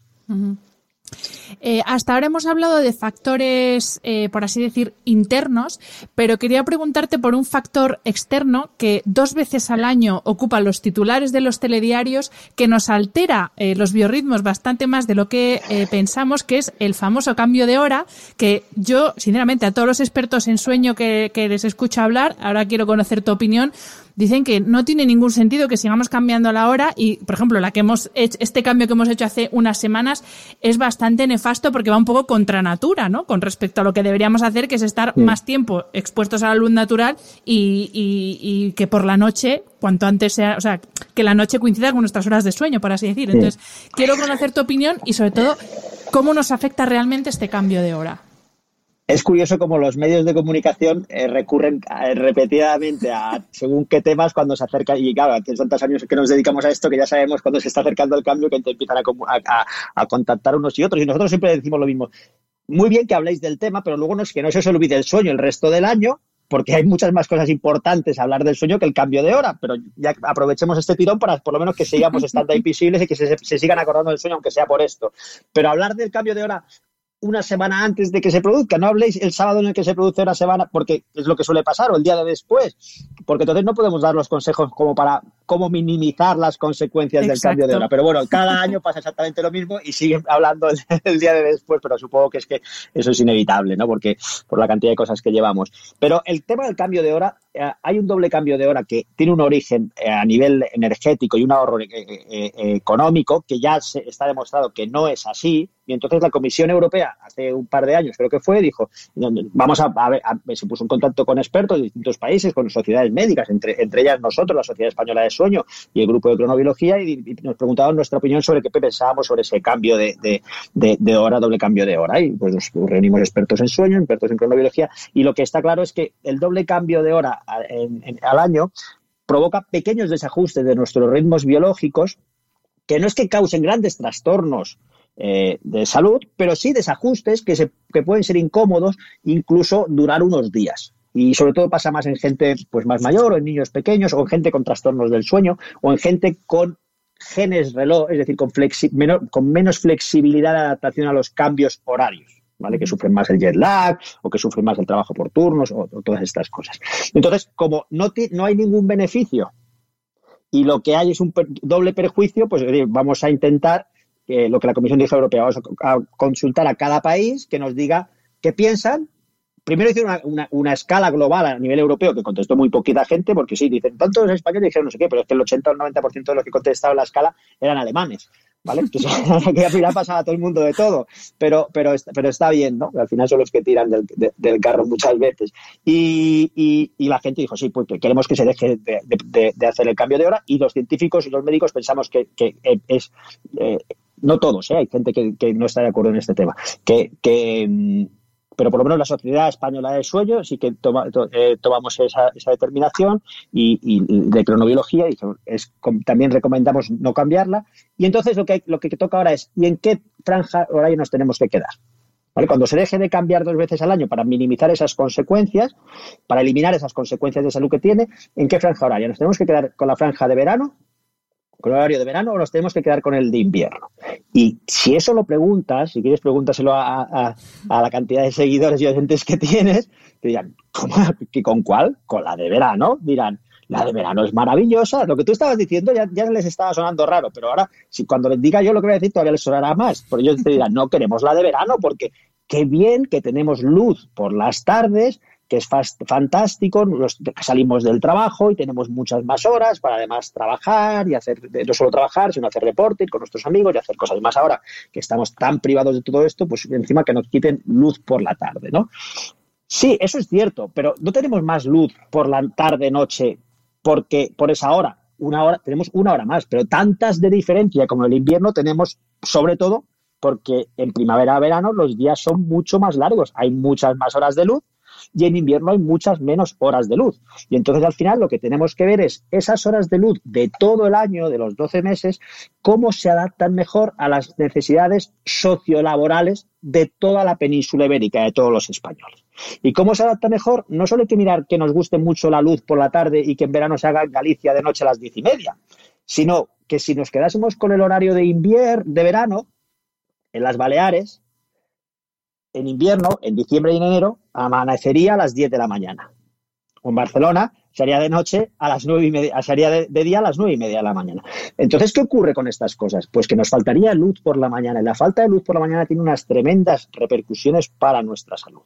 [1.61, 5.81] Eh, hasta ahora hemos hablado de factores, eh, por así decir, internos,
[6.14, 11.33] pero quería preguntarte por un factor externo que dos veces al año ocupa los titulares
[11.33, 16.42] de los telediarios, que nos altera eh, los biorritmos bastante más de lo que pensamos,
[16.42, 20.59] que es el famoso cambio de hora, que yo, sinceramente, a todos los expertos en
[20.59, 23.73] sueño que, que les escucho hablar, ahora quiero conocer tu opinión,
[24.17, 27.71] dicen que no tiene ningún sentido que sigamos cambiando la hora y, por ejemplo, la
[27.71, 30.25] que hemos hecho, este cambio que hemos hecho hace unas semanas
[30.63, 33.27] es bastante nefasto porque va un poco contra natura, ¿no?
[33.27, 36.55] Con respecto a lo que deberíamos hacer, que es estar más tiempo expuestos a la
[36.55, 40.81] luz natural y, y, que por la noche, cuanto antes sea, o sea,
[41.15, 43.31] que la noche coincida con nuestras horas de sueño, por así decir.
[43.31, 43.61] Entonces,
[43.93, 45.57] quiero conocer tu opinión y sobre todo,
[46.11, 48.26] cómo nos afecta realmente este cambio de hora
[49.07, 54.35] es curioso como los medios de comunicación eh, recurren eh, repetidamente a según qué temas
[54.35, 57.07] cuando se acerca, y claro, hace tantos años que nos dedicamos a esto que ya
[57.07, 58.97] sabemos cuando se está acercando el cambio que empiezan
[59.95, 61.01] a, contactar unos y otros.
[61.01, 62.11] Y nosotros siempre decimos lo mismo.
[62.66, 64.97] Muy bien que habléis del tema, pero luego no, es que no se os olvide
[64.97, 68.57] el sueño el resto del año, porque hay muchas más cosas importantes a hablar del
[68.57, 71.77] sueño que el cambio de hora, pero ya aprovechemos este tirón para por lo menos
[71.77, 74.66] que sigamos estando ahí visibles y que se, se, sigan acordando del sueño, aunque sea
[74.66, 75.12] por esto.
[75.53, 76.64] Pero hablar del cambio de hora
[77.27, 79.95] una semana antes de que se produzca, no habléis el sábado en el que se
[79.95, 82.77] produce una semana, porque es lo que suele pasar, o el día de después,
[83.25, 87.67] porque entonces no podemos dar los consejos como para cómo minimizar las consecuencias del cambio
[87.67, 87.89] de hora.
[87.89, 90.69] Pero bueno, cada año pasa exactamente lo mismo y siguen hablando
[91.05, 92.61] el, día de después, pero supongo que es que
[92.93, 93.87] eso es inevitable, ¿no?
[93.87, 95.73] Porque por la cantidad de cosas que llevamos.
[95.99, 99.07] Pero el tema del cambio de hora, eh, hay un doble cambio de hora que
[99.17, 104.01] tiene un origen eh, a nivel energético y un ahorro eh, económico que ya se
[104.01, 107.95] está demostrado que no es así y entonces la Comisión Europea, hace un par de
[107.95, 110.21] años creo que fue, dijo, vamos a, ver,
[110.57, 114.21] se puso en contacto con expertos de distintos países, con sociedades médicas, entre, entre ellas
[114.21, 118.18] nosotros, la Sociedad Española de Sueño y el Grupo de Cronobiología, y, nos preguntaban nuestra
[118.18, 120.42] opinión sobre qué pensábamos sobre ese cambio de,
[120.75, 122.20] de, hora, doble cambio de hora.
[122.20, 125.83] Y pues nos reunimos expertos en sueño, expertos en cronobiología, y lo que está claro
[125.83, 128.72] es que el doble cambio de hora al año
[129.27, 132.18] provoca pequeños desajustes de nuestros ritmos biológicos
[132.87, 134.79] que no es que causen grandes trastornos
[135.16, 140.53] eh, de salud, pero sí desajustes que, se, que pueden ser incómodos, incluso durar unos
[140.53, 140.94] días.
[141.17, 144.21] Y sobre todo pasa más en gente pues más mayor o en niños pequeños o
[144.21, 146.79] en gente con trastornos del sueño o en gente con
[147.19, 152.33] genes reloj, es decir, con, menos flexibilidad de adaptación a los cambios horarios.
[152.59, 152.79] ¿Vale?
[152.79, 155.91] que sufren más el jet lag o que sufren más el trabajo por turnos o,
[156.03, 156.81] todas estas cosas.
[157.13, 159.53] Entonces, como no, no hay ningún beneficio
[160.51, 163.89] y lo que hay es un doble perjuicio, pues vamos a intentar
[164.27, 168.11] lo que la Comisión dijo Europea, vamos a, consultar a cada país que nos diga
[168.41, 169.09] qué piensan.
[169.67, 173.69] Primero hicieron una, escala global a nivel europeo que contestó muy poquita gente, porque sí,
[173.69, 176.25] dicen, tantos españoles dijeron no sé qué, pero es que el 80 o el 90%
[176.25, 178.31] de los que contestaban la escala eran alemanes.
[178.63, 178.85] ¿vale?
[179.55, 182.93] Que, al final pasa a todo el mundo de todo, pero, pero, está bien, ¿no?
[182.97, 185.53] Al final son los que tiran del, carro muchas veces.
[185.85, 190.27] Y, la gente dijo, sí, pues queremos que se deje de, hacer el cambio de
[190.27, 192.29] hora y los científicos y los médicos pensamos que,
[192.87, 193.11] es...
[193.59, 193.79] Eh,
[194.23, 194.77] no todos, ¿eh?
[194.77, 198.05] hay gente que, no está de acuerdo en este tema, que, que, mm,
[198.57, 200.75] pero por lo menos la Sociedad Española de Sueño sí que
[201.33, 205.16] eh, tomamos esa, determinación y, de cronobiología y
[206.05, 207.64] también recomendamos no cambiarla.
[207.97, 211.11] Y entonces lo que, lo que toca ahora es, ¿y en qué franja horaria nos
[211.11, 211.70] tenemos que quedar?
[212.35, 212.49] ¿Vale?
[212.49, 215.74] Cuando se deje de cambiar dos veces al año para minimizar esas consecuencias,
[216.26, 219.09] para eliminar esas consecuencias de salud que tiene, ¿en qué franja horaria?
[219.09, 220.76] ¿Nos tenemos que quedar con la franja de verano
[221.61, 223.91] con el horario de verano o nos tenemos que quedar con el de invierno.
[224.33, 227.35] Y si eso lo preguntas, si quieres pregúntaselo a,
[227.69, 229.91] la cantidad de seguidores y oyentes que tienes,
[230.21, 230.95] te dirán, ¿cómo?
[231.43, 231.99] ¿con cuál?
[232.07, 232.99] Con la de verano.
[233.01, 235.05] Dirán, la de verano es maravillosa.
[235.05, 238.41] Lo que tú estabas diciendo ya, les estaba sonando raro, pero ahora, si cuando les
[238.41, 240.03] diga yo lo que voy a decir, todavía les sonará más.
[240.03, 242.13] Por ellos te dirán, no queremos la de verano porque
[242.47, 245.68] qué bien que tenemos luz por las tardes, que es
[246.07, 246.84] fantástico,
[247.40, 251.90] salimos del trabajo y tenemos muchas más horas para además trabajar y hacer, no solo
[251.90, 254.61] trabajar, sino hacer reporte, ir con nuestros amigos y hacer cosas más ahora
[254.92, 258.34] que estamos tan privados de todo esto, pues encima que nos quiten luz por la
[258.34, 258.90] tarde, ¿no?
[259.68, 263.38] Sí, eso es cierto, pero no tenemos más luz por la tarde, noche,
[263.82, 268.05] porque por esa hora, una hora, tenemos una hora más, pero tantas de diferencia como
[268.05, 269.84] el invierno tenemos, sobre todo
[270.18, 274.44] porque en primavera, verano los días son mucho más largos, hay muchas más horas de
[274.44, 274.62] luz
[275.14, 277.20] y en invierno hay muchas menos horas de luz.
[277.49, 280.51] Y entonces al final lo que tenemos que ver es esas horas de luz de
[280.59, 282.20] todo el año, de los 12 meses,
[282.62, 288.51] cómo se adaptan mejor a las necesidades sociolaborales de toda la península ibérica, de todos
[288.51, 289.24] los españoles.
[289.62, 290.64] ¿Y cómo se adapta mejor?
[290.68, 293.36] No solo hay que mirar que nos guste mucho la luz por la tarde y
[293.36, 295.57] que en verano se haga en Galicia de noche a las diez y media,
[296.05, 299.47] sino que si nos quedásemos con el horario de invierno, de verano,
[300.32, 301.22] en las Baleares,
[302.57, 306.11] en invierno, en diciembre y en enero, amanecería a las 10 de la mañana.
[306.83, 310.23] O en Barcelona sería de noche a las nueve y media, sería de, día a
[310.23, 311.23] las nueve y media de la mañana.
[311.59, 313.07] Entonces, ¿qué ocurre con estas cosas?
[313.07, 314.81] Pues que nos faltaría luz por la mañana.
[314.81, 318.63] Y la falta de luz por la mañana tiene unas tremendas repercusiones para nuestra salud.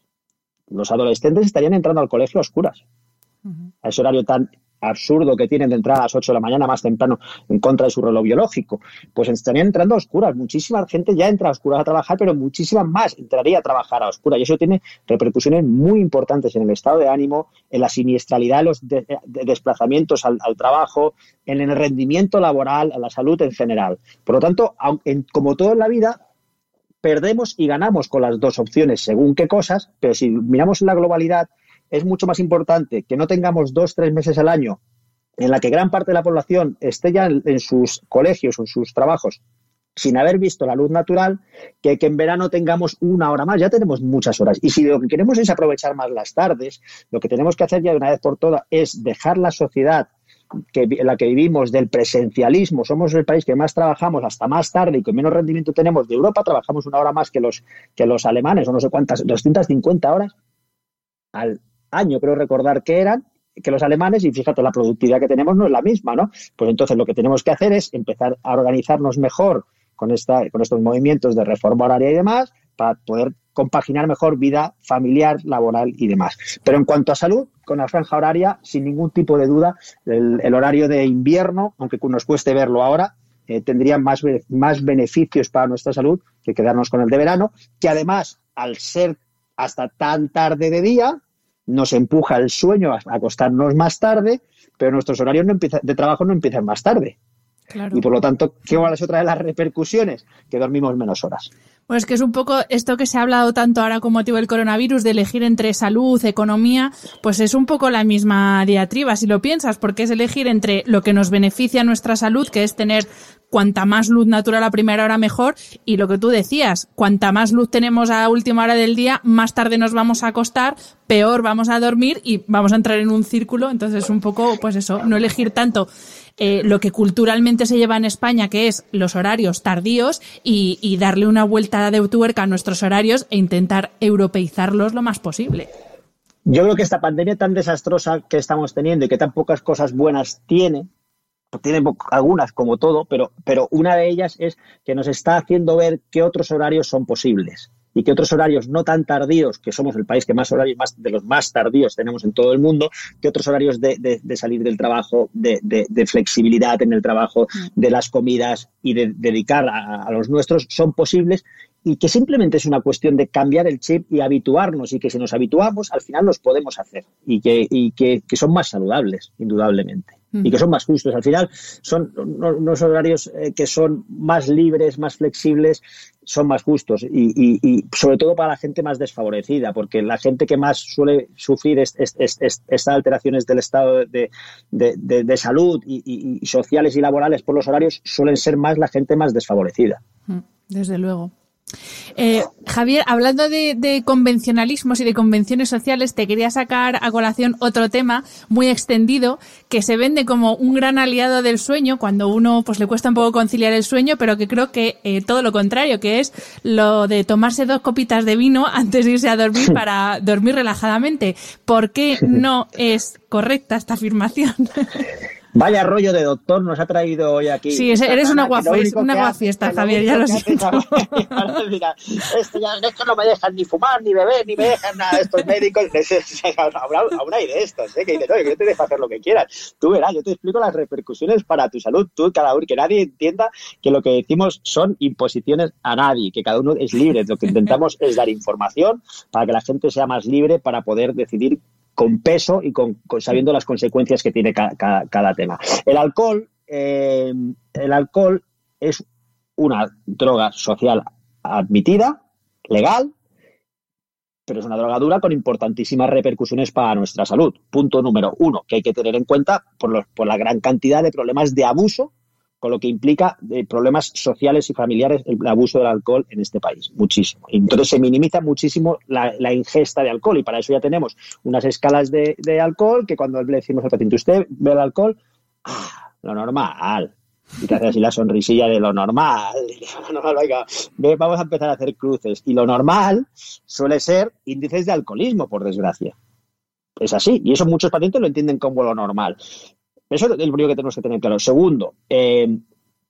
[0.69, 2.85] Los adolescentes estarían entrando al colegio a oscuras.
[3.83, 6.67] A ese horario tan absurdo que tienen de entrar a las 8 de la mañana
[6.67, 7.19] más temprano
[7.49, 8.81] en contra de su reloj biológico,
[9.13, 10.35] pues estarían entrando a oscuras.
[10.35, 14.09] Muchísima gente ya entra a oscuras a trabajar, pero muchísima más entraría a trabajar a
[14.09, 14.39] oscuras.
[14.39, 18.65] Y eso tiene repercusiones muy importantes en el estado de ánimo, en la siniestralidad de
[18.65, 18.81] los
[19.25, 21.15] desplazamientos al, trabajo,
[21.47, 23.99] en el rendimiento laboral, en la salud en general.
[24.25, 24.75] Por lo tanto,
[25.33, 26.27] como todo en la vida,
[27.01, 30.95] perdemos y ganamos con las dos opciones según qué cosas, pero si miramos en la
[30.95, 31.49] globalidad,
[31.91, 34.81] es mucho más importante que no tengamos dos, tres meses al año
[35.37, 38.67] en la que gran parte de la población esté ya en, sus colegios o en
[38.67, 39.41] sus trabajos
[39.97, 41.41] sin haber visto la luz natural,
[41.83, 43.61] que, en verano tengamos una hora más.
[43.61, 44.59] Ya tenemos muchas horas.
[44.63, 46.81] Y si lo que queremos es aprovechar más las tardes,
[47.11, 50.09] lo que tenemos que hacer ya de una vez por todas es dejar la sociedad
[50.73, 54.71] que, en la que vivimos del presencialismo, somos el país que más trabajamos hasta más
[54.71, 57.63] tarde y que menos rendimiento tenemos de Europa, trabajamos una hora más que los,
[57.95, 60.35] que los alemanes, o no sé cuántas, 250 horas
[61.33, 61.61] al,
[61.91, 63.25] año, creo recordar que eran,
[63.63, 66.31] que los alemanes, y fíjate, la productividad que tenemos no es la misma, ¿no?
[66.57, 69.67] Pues entonces lo que tenemos que hacer es empezar a organizarnos mejor
[69.97, 74.75] con, esta, con estos movimientos de reforma horaria y demás, para poder compaginar mejor vida
[74.81, 76.39] familiar, laboral y demás.
[76.65, 79.77] Pero en cuanto a salud, con la franja horaria, sin ningún tipo de duda,
[80.07, 83.17] el, horario de invierno, aunque nos cueste verlo ahora,
[83.47, 87.89] eh, tendría más, más beneficios para nuestra salud que quedarnos con el de verano, que
[87.89, 89.19] además, al ser
[89.57, 91.21] hasta tan tarde de día,
[91.67, 94.43] nos empuja el sueño a acostarnos más tarde,
[94.77, 97.19] pero nuestros horarios de trabajo no empiezan más tarde.
[97.93, 100.27] Y por lo tanto, ¿qué es otra de las repercusiones?
[100.49, 101.51] Que dormimos menos horas.
[101.91, 104.47] Pues que es un poco esto que se ha hablado tanto ahora con motivo del
[104.47, 109.43] coronavirus, de elegir entre salud, economía, pues es un poco la misma diatriba, si lo
[109.43, 113.09] piensas, porque es elegir entre lo que nos beneficia nuestra salud, que es tener
[113.49, 117.51] cuanta más luz natural a primera hora mejor, y lo que tú decías, cuanta más
[117.51, 120.77] luz tenemos a última hora del día, más tarde nos vamos a acostar,
[121.09, 124.59] peor vamos a dormir y vamos a entrar en un círculo, entonces es un poco,
[124.61, 125.89] pues eso, no elegir tanto
[126.43, 131.27] eh, lo que culturalmente se lleva en España, que es los horarios tardíos, y, darle
[131.27, 135.69] una vuelta de tuerca a nuestros horarios e intentar europeizarlos lo más posible.
[136.45, 139.93] Yo creo que esta pandemia tan desastrosa que estamos teniendo y que tan pocas cosas
[139.93, 140.89] buenas tiene,
[141.63, 146.01] tiene algunas como todo, pero, pero una de ellas es que nos está haciendo ver
[146.11, 147.71] qué otros horarios son posibles.
[147.95, 151.01] Y que otros horarios no tan tardíos, que somos el país que más horarios más,
[151.01, 154.77] de los más tardíos tenemos en todo el mundo, que otros horarios de, salir del
[154.77, 155.61] trabajo, de,
[156.07, 161.45] flexibilidad en el trabajo, de las comidas y de dedicar a los nuestros son posibles
[161.85, 165.19] y que simplemente es una cuestión de cambiar el chip y habituarnos y que si
[165.19, 170.15] nos habituamos al final los podemos hacer y que, y que, son más saludables, indudablemente.
[170.33, 171.15] Y que son más justos.
[171.15, 171.49] Al final
[171.83, 175.83] son unos horarios eh, que son más libres, más flexibles,
[176.25, 180.47] son más justos y, y, sobre todo para la gente más desfavorecida, porque la gente
[180.47, 184.31] que más suele sufrir estas alteraciones del estado de,
[184.71, 189.17] de, de salud y, sociales y laborales por los horarios suelen ser más la gente
[189.17, 190.03] más desfavorecida.
[190.69, 191.33] Desde luego.
[192.17, 197.89] Eh, Javier, hablando de, convencionalismos y de convenciones sociales, te quería sacar a colación otro
[197.89, 199.39] tema muy extendido
[199.69, 203.15] que se vende como un gran aliado del sueño cuando uno pues le cuesta un
[203.15, 206.33] poco conciliar el sueño, pero que creo que eh, todo lo contrario, que es
[206.63, 211.37] lo de tomarse dos copitas de vino antes de irse a dormir para dormir relajadamente.
[211.65, 214.55] ¿Por qué no es correcta esta afirmación?
[215.53, 217.73] Vaya rollo de doctor nos ha traído hoy aquí.
[217.73, 220.71] Sí, eres una guafiesta, Javier, ya lo siento.
[221.71, 221.95] Mira,
[222.39, 225.19] esto, ya, esto no me dejan ni fumar, ni beber, ni me dejan nada.
[225.19, 225.85] Estos médicos,
[227.19, 228.05] aún hay de estos, ¿eh?
[228.05, 229.75] que dices, oye, que yo te dejo hacer lo que quieras.
[229.79, 233.03] Tú verás, yo te explico las repercusiones para tu salud, tú, cada uno, que nadie
[233.03, 233.51] entienda
[233.83, 237.25] que lo que decimos son imposiciones a nadie, que cada uno es libre.
[237.27, 241.15] Lo que intentamos es dar información para que la gente sea más libre para poder
[241.15, 241.61] decidir
[241.95, 245.59] con peso y con, sabiendo las consecuencias que tiene cada tema.
[245.85, 247.33] El alcohol, eh,
[247.75, 248.43] el alcohol
[248.79, 249.05] es
[249.57, 251.03] una droga social
[251.43, 252.23] admitida,
[252.69, 253.13] legal,
[254.45, 257.55] pero es una droga dura con importantísimas repercusiones para nuestra salud.
[257.71, 261.13] Punto número uno, que hay que tener en cuenta por, por la gran cantidad de
[261.13, 262.13] problemas de abuso
[262.61, 266.61] con lo que implica de problemas sociales y familiares el abuso del alcohol en este
[266.61, 267.47] país, muchísimo.
[267.49, 272.11] Entonces se minimiza muchísimo la, ingesta de alcohol y para eso ya tenemos unas escalas
[272.11, 275.17] de, alcohol que cuando le decimos al paciente, usted ve el alcohol,
[275.65, 277.15] ah, lo normal,
[277.63, 279.55] y te hace así la sonrisilla de lo normal.
[281.19, 282.43] vamos a empezar a hacer cruces.
[282.45, 286.17] Y lo normal suele ser índices de alcoholismo, por desgracia.
[286.99, 287.41] Es así.
[287.43, 289.37] Y eso muchos pacientes lo entienden como lo normal.
[290.11, 291.39] Eso es lo único que tenemos que tener claro.
[291.39, 292.49] Segundo, eh,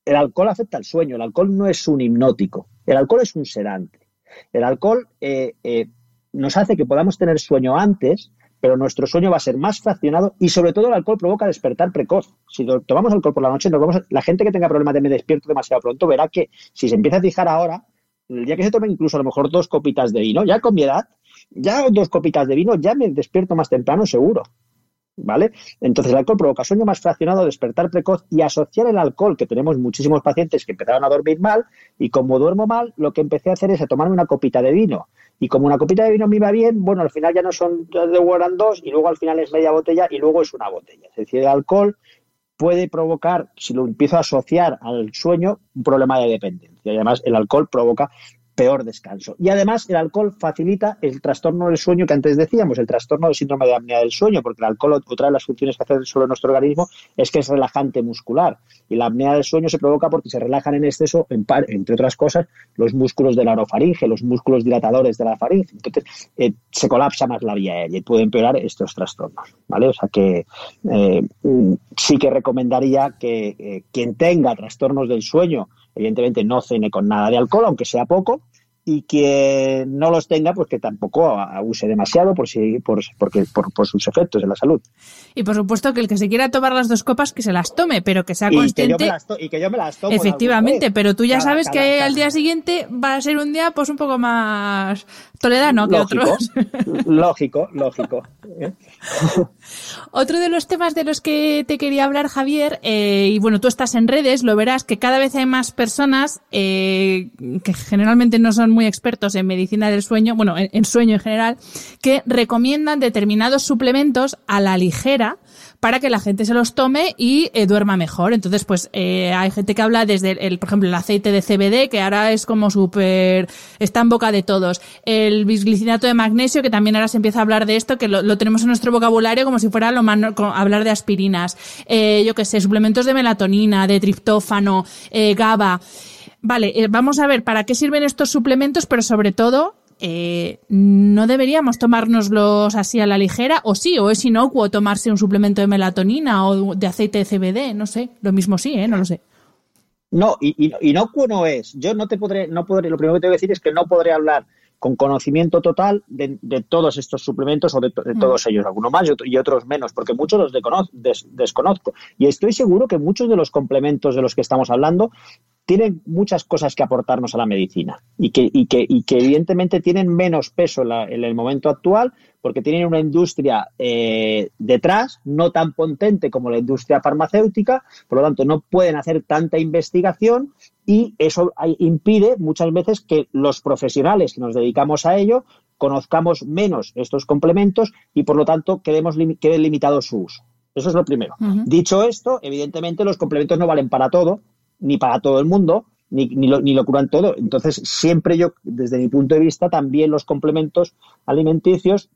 [0.05, 1.16] el alcohol afecta al sueño.
[1.16, 2.68] El alcohol no es un hipnótico.
[2.84, 4.07] El alcohol es un sedante.
[4.53, 5.88] El alcohol eh, eh,
[6.32, 10.34] nos hace que podamos tener sueño antes, pero nuestro sueño va a ser más fraccionado
[10.38, 12.34] y sobre todo el alcohol provoca despertar precoz.
[12.48, 15.48] Si tomamos alcohol por la noche, vamos la gente que tenga problemas de me despierto
[15.48, 17.84] demasiado pronto verá que si se empieza a fijar ahora,
[18.28, 20.74] el día que se tome incluso a lo mejor dos copitas de vino, ya con
[20.74, 21.09] mi edad,
[21.51, 24.42] ya dos copitas de vino, ya me despierto más temprano seguro.
[25.22, 25.52] ¿Vale?
[25.80, 29.78] Entonces el alcohol provoca sueño más fraccionado, despertar precoz y asociar el alcohol, que tenemos
[29.78, 31.64] muchísimos pacientes que empezaron a dormir mal
[31.98, 34.72] y como duermo mal, lo que empecé a hacer es a tomarme una copita de
[34.72, 35.08] vino.
[35.38, 37.88] Y como una copita de vino me iba bien, bueno, al final ya no son
[37.88, 41.08] de eran dos y luego al final es media botella y luego es una botella.
[41.08, 41.96] Es decir, el alcohol
[42.60, 46.92] puede provocar, si lo empiezo a asociar al sueño, un problema de dependencia.
[46.92, 48.10] Además el alcohol provoca
[48.61, 49.36] peor descanso.
[49.38, 53.34] Y además el alcohol facilita el trastorno del sueño que antes decíamos, el trastorno del
[53.34, 56.26] síndrome de apnea del sueño, porque el alcohol, otra de las funciones que hace sobre
[56.26, 56.86] nuestro organismo
[57.16, 58.58] es que es relajante muscular.
[58.90, 62.48] Y la apnea del sueño se provoca porque se relajan en exceso, entre otras cosas,
[62.76, 65.72] los músculos de la orofaringe, los músculos dilatadores de la faringe.
[65.72, 69.54] Entonces eh, se colapsa más la vía aérea y puede empeorar estos trastornos.
[69.68, 69.88] ¿vale?
[69.88, 70.44] O sea que
[70.90, 71.22] eh,
[71.96, 77.30] sí que recomendaría que eh, quien tenga trastornos del sueño, evidentemente no cene con nada
[77.30, 78.42] de alcohol, aunque sea poco,
[78.85, 83.87] y que no los tenga, pues que tampoco abuse demasiado por, si, por, porque, por,
[83.87, 84.81] sus efectos en la salud.
[85.35, 87.74] Y por supuesto que el que se quiera tomar las dos copas, que se las
[87.74, 89.05] tome, pero que sea consciente.
[89.39, 90.14] Y que yo me las, tomo.
[90.14, 93.89] Efectivamente, pero tú ya sabes que al día siguiente va a ser un día pues
[93.91, 95.07] un poco más
[95.39, 96.51] toledano que otros.
[97.07, 98.22] lógico, lógico.
[98.61, 98.72] ¿eh?
[100.11, 103.68] Otro de los temas de los que te quería hablar, Javier, eh, y bueno, tú
[103.68, 107.31] estás en redes, lo verás que cada vez hay más personas eh,
[107.64, 111.56] que generalmente no son muy expertos en medicina del sueño, bueno, en, sueño en general,
[112.00, 115.38] que recomiendan determinados suplementos a la ligera
[115.80, 118.34] para que la gente se los tome y eh, duerma mejor.
[118.34, 121.88] Entonces, pues eh, hay gente que habla desde, el, por ejemplo, el aceite de CBD,
[121.90, 123.48] que ahora es como súper,
[123.78, 124.80] está en boca de todos.
[125.04, 128.36] El bisglicinato de magnesio, que también ahora se empieza a hablar de esto, que lo,
[128.36, 131.56] tenemos en nuestro vocabulario como si fuera lo más, hablar de aspirinas.
[131.86, 135.80] Eh, yo qué sé, suplementos de melatonina, de triptófano, eh, GABA.
[136.43, 141.26] Vale, eh, vamos a ver para qué sirven estos suplementos, pero sobre todo, eh, ¿no
[141.26, 143.61] deberíamos tomárnoslos así a la ligera?
[143.64, 143.99] ¿O sí?
[143.99, 147.74] ¿O es inocuo tomarse un suplemento de melatonina o de aceite de CBD?
[147.74, 148.88] No sé, lo mismo sí, ¿eh?
[148.88, 149.20] No lo sé.
[150.12, 151.74] No, inocuo no es.
[151.74, 153.72] Yo no te podré, no podré, lo primero que te voy a decir es que
[153.72, 154.47] no podré hablar
[154.80, 158.18] con conocimiento total de, todos estos suplementos o de, mm.
[158.18, 161.93] todos ellos, algunos más y, otros menos, porque muchos los desconozco.
[162.16, 165.11] Y estoy seguro que muchos de los complementos de los que estamos hablando
[165.70, 169.80] tienen muchas cosas que aportarnos a la medicina y que, y que, y que evidentemente
[169.80, 175.72] tienen menos peso en, el momento actual porque tienen una industria eh, detrás no tan
[175.72, 180.54] potente como la industria farmacéutica, por lo tanto no pueden hacer tanta investigación
[180.86, 185.44] y eso impide muchas veces que los profesionales que nos dedicamos a ello
[185.78, 190.42] conozcamos menos estos complementos y por lo tanto quedemos, quede limitado su uso.
[190.74, 191.36] Eso es lo primero.
[191.64, 194.40] Dicho esto, evidentemente los complementos no valen para todo
[194.81, 197.35] ni para todo el mundo, ni, ni, lo, ni lo curan todo.
[197.37, 200.95] Entonces, siempre yo, desde mi punto de vista, también los complementos
[201.26, 202.11] alimenticios,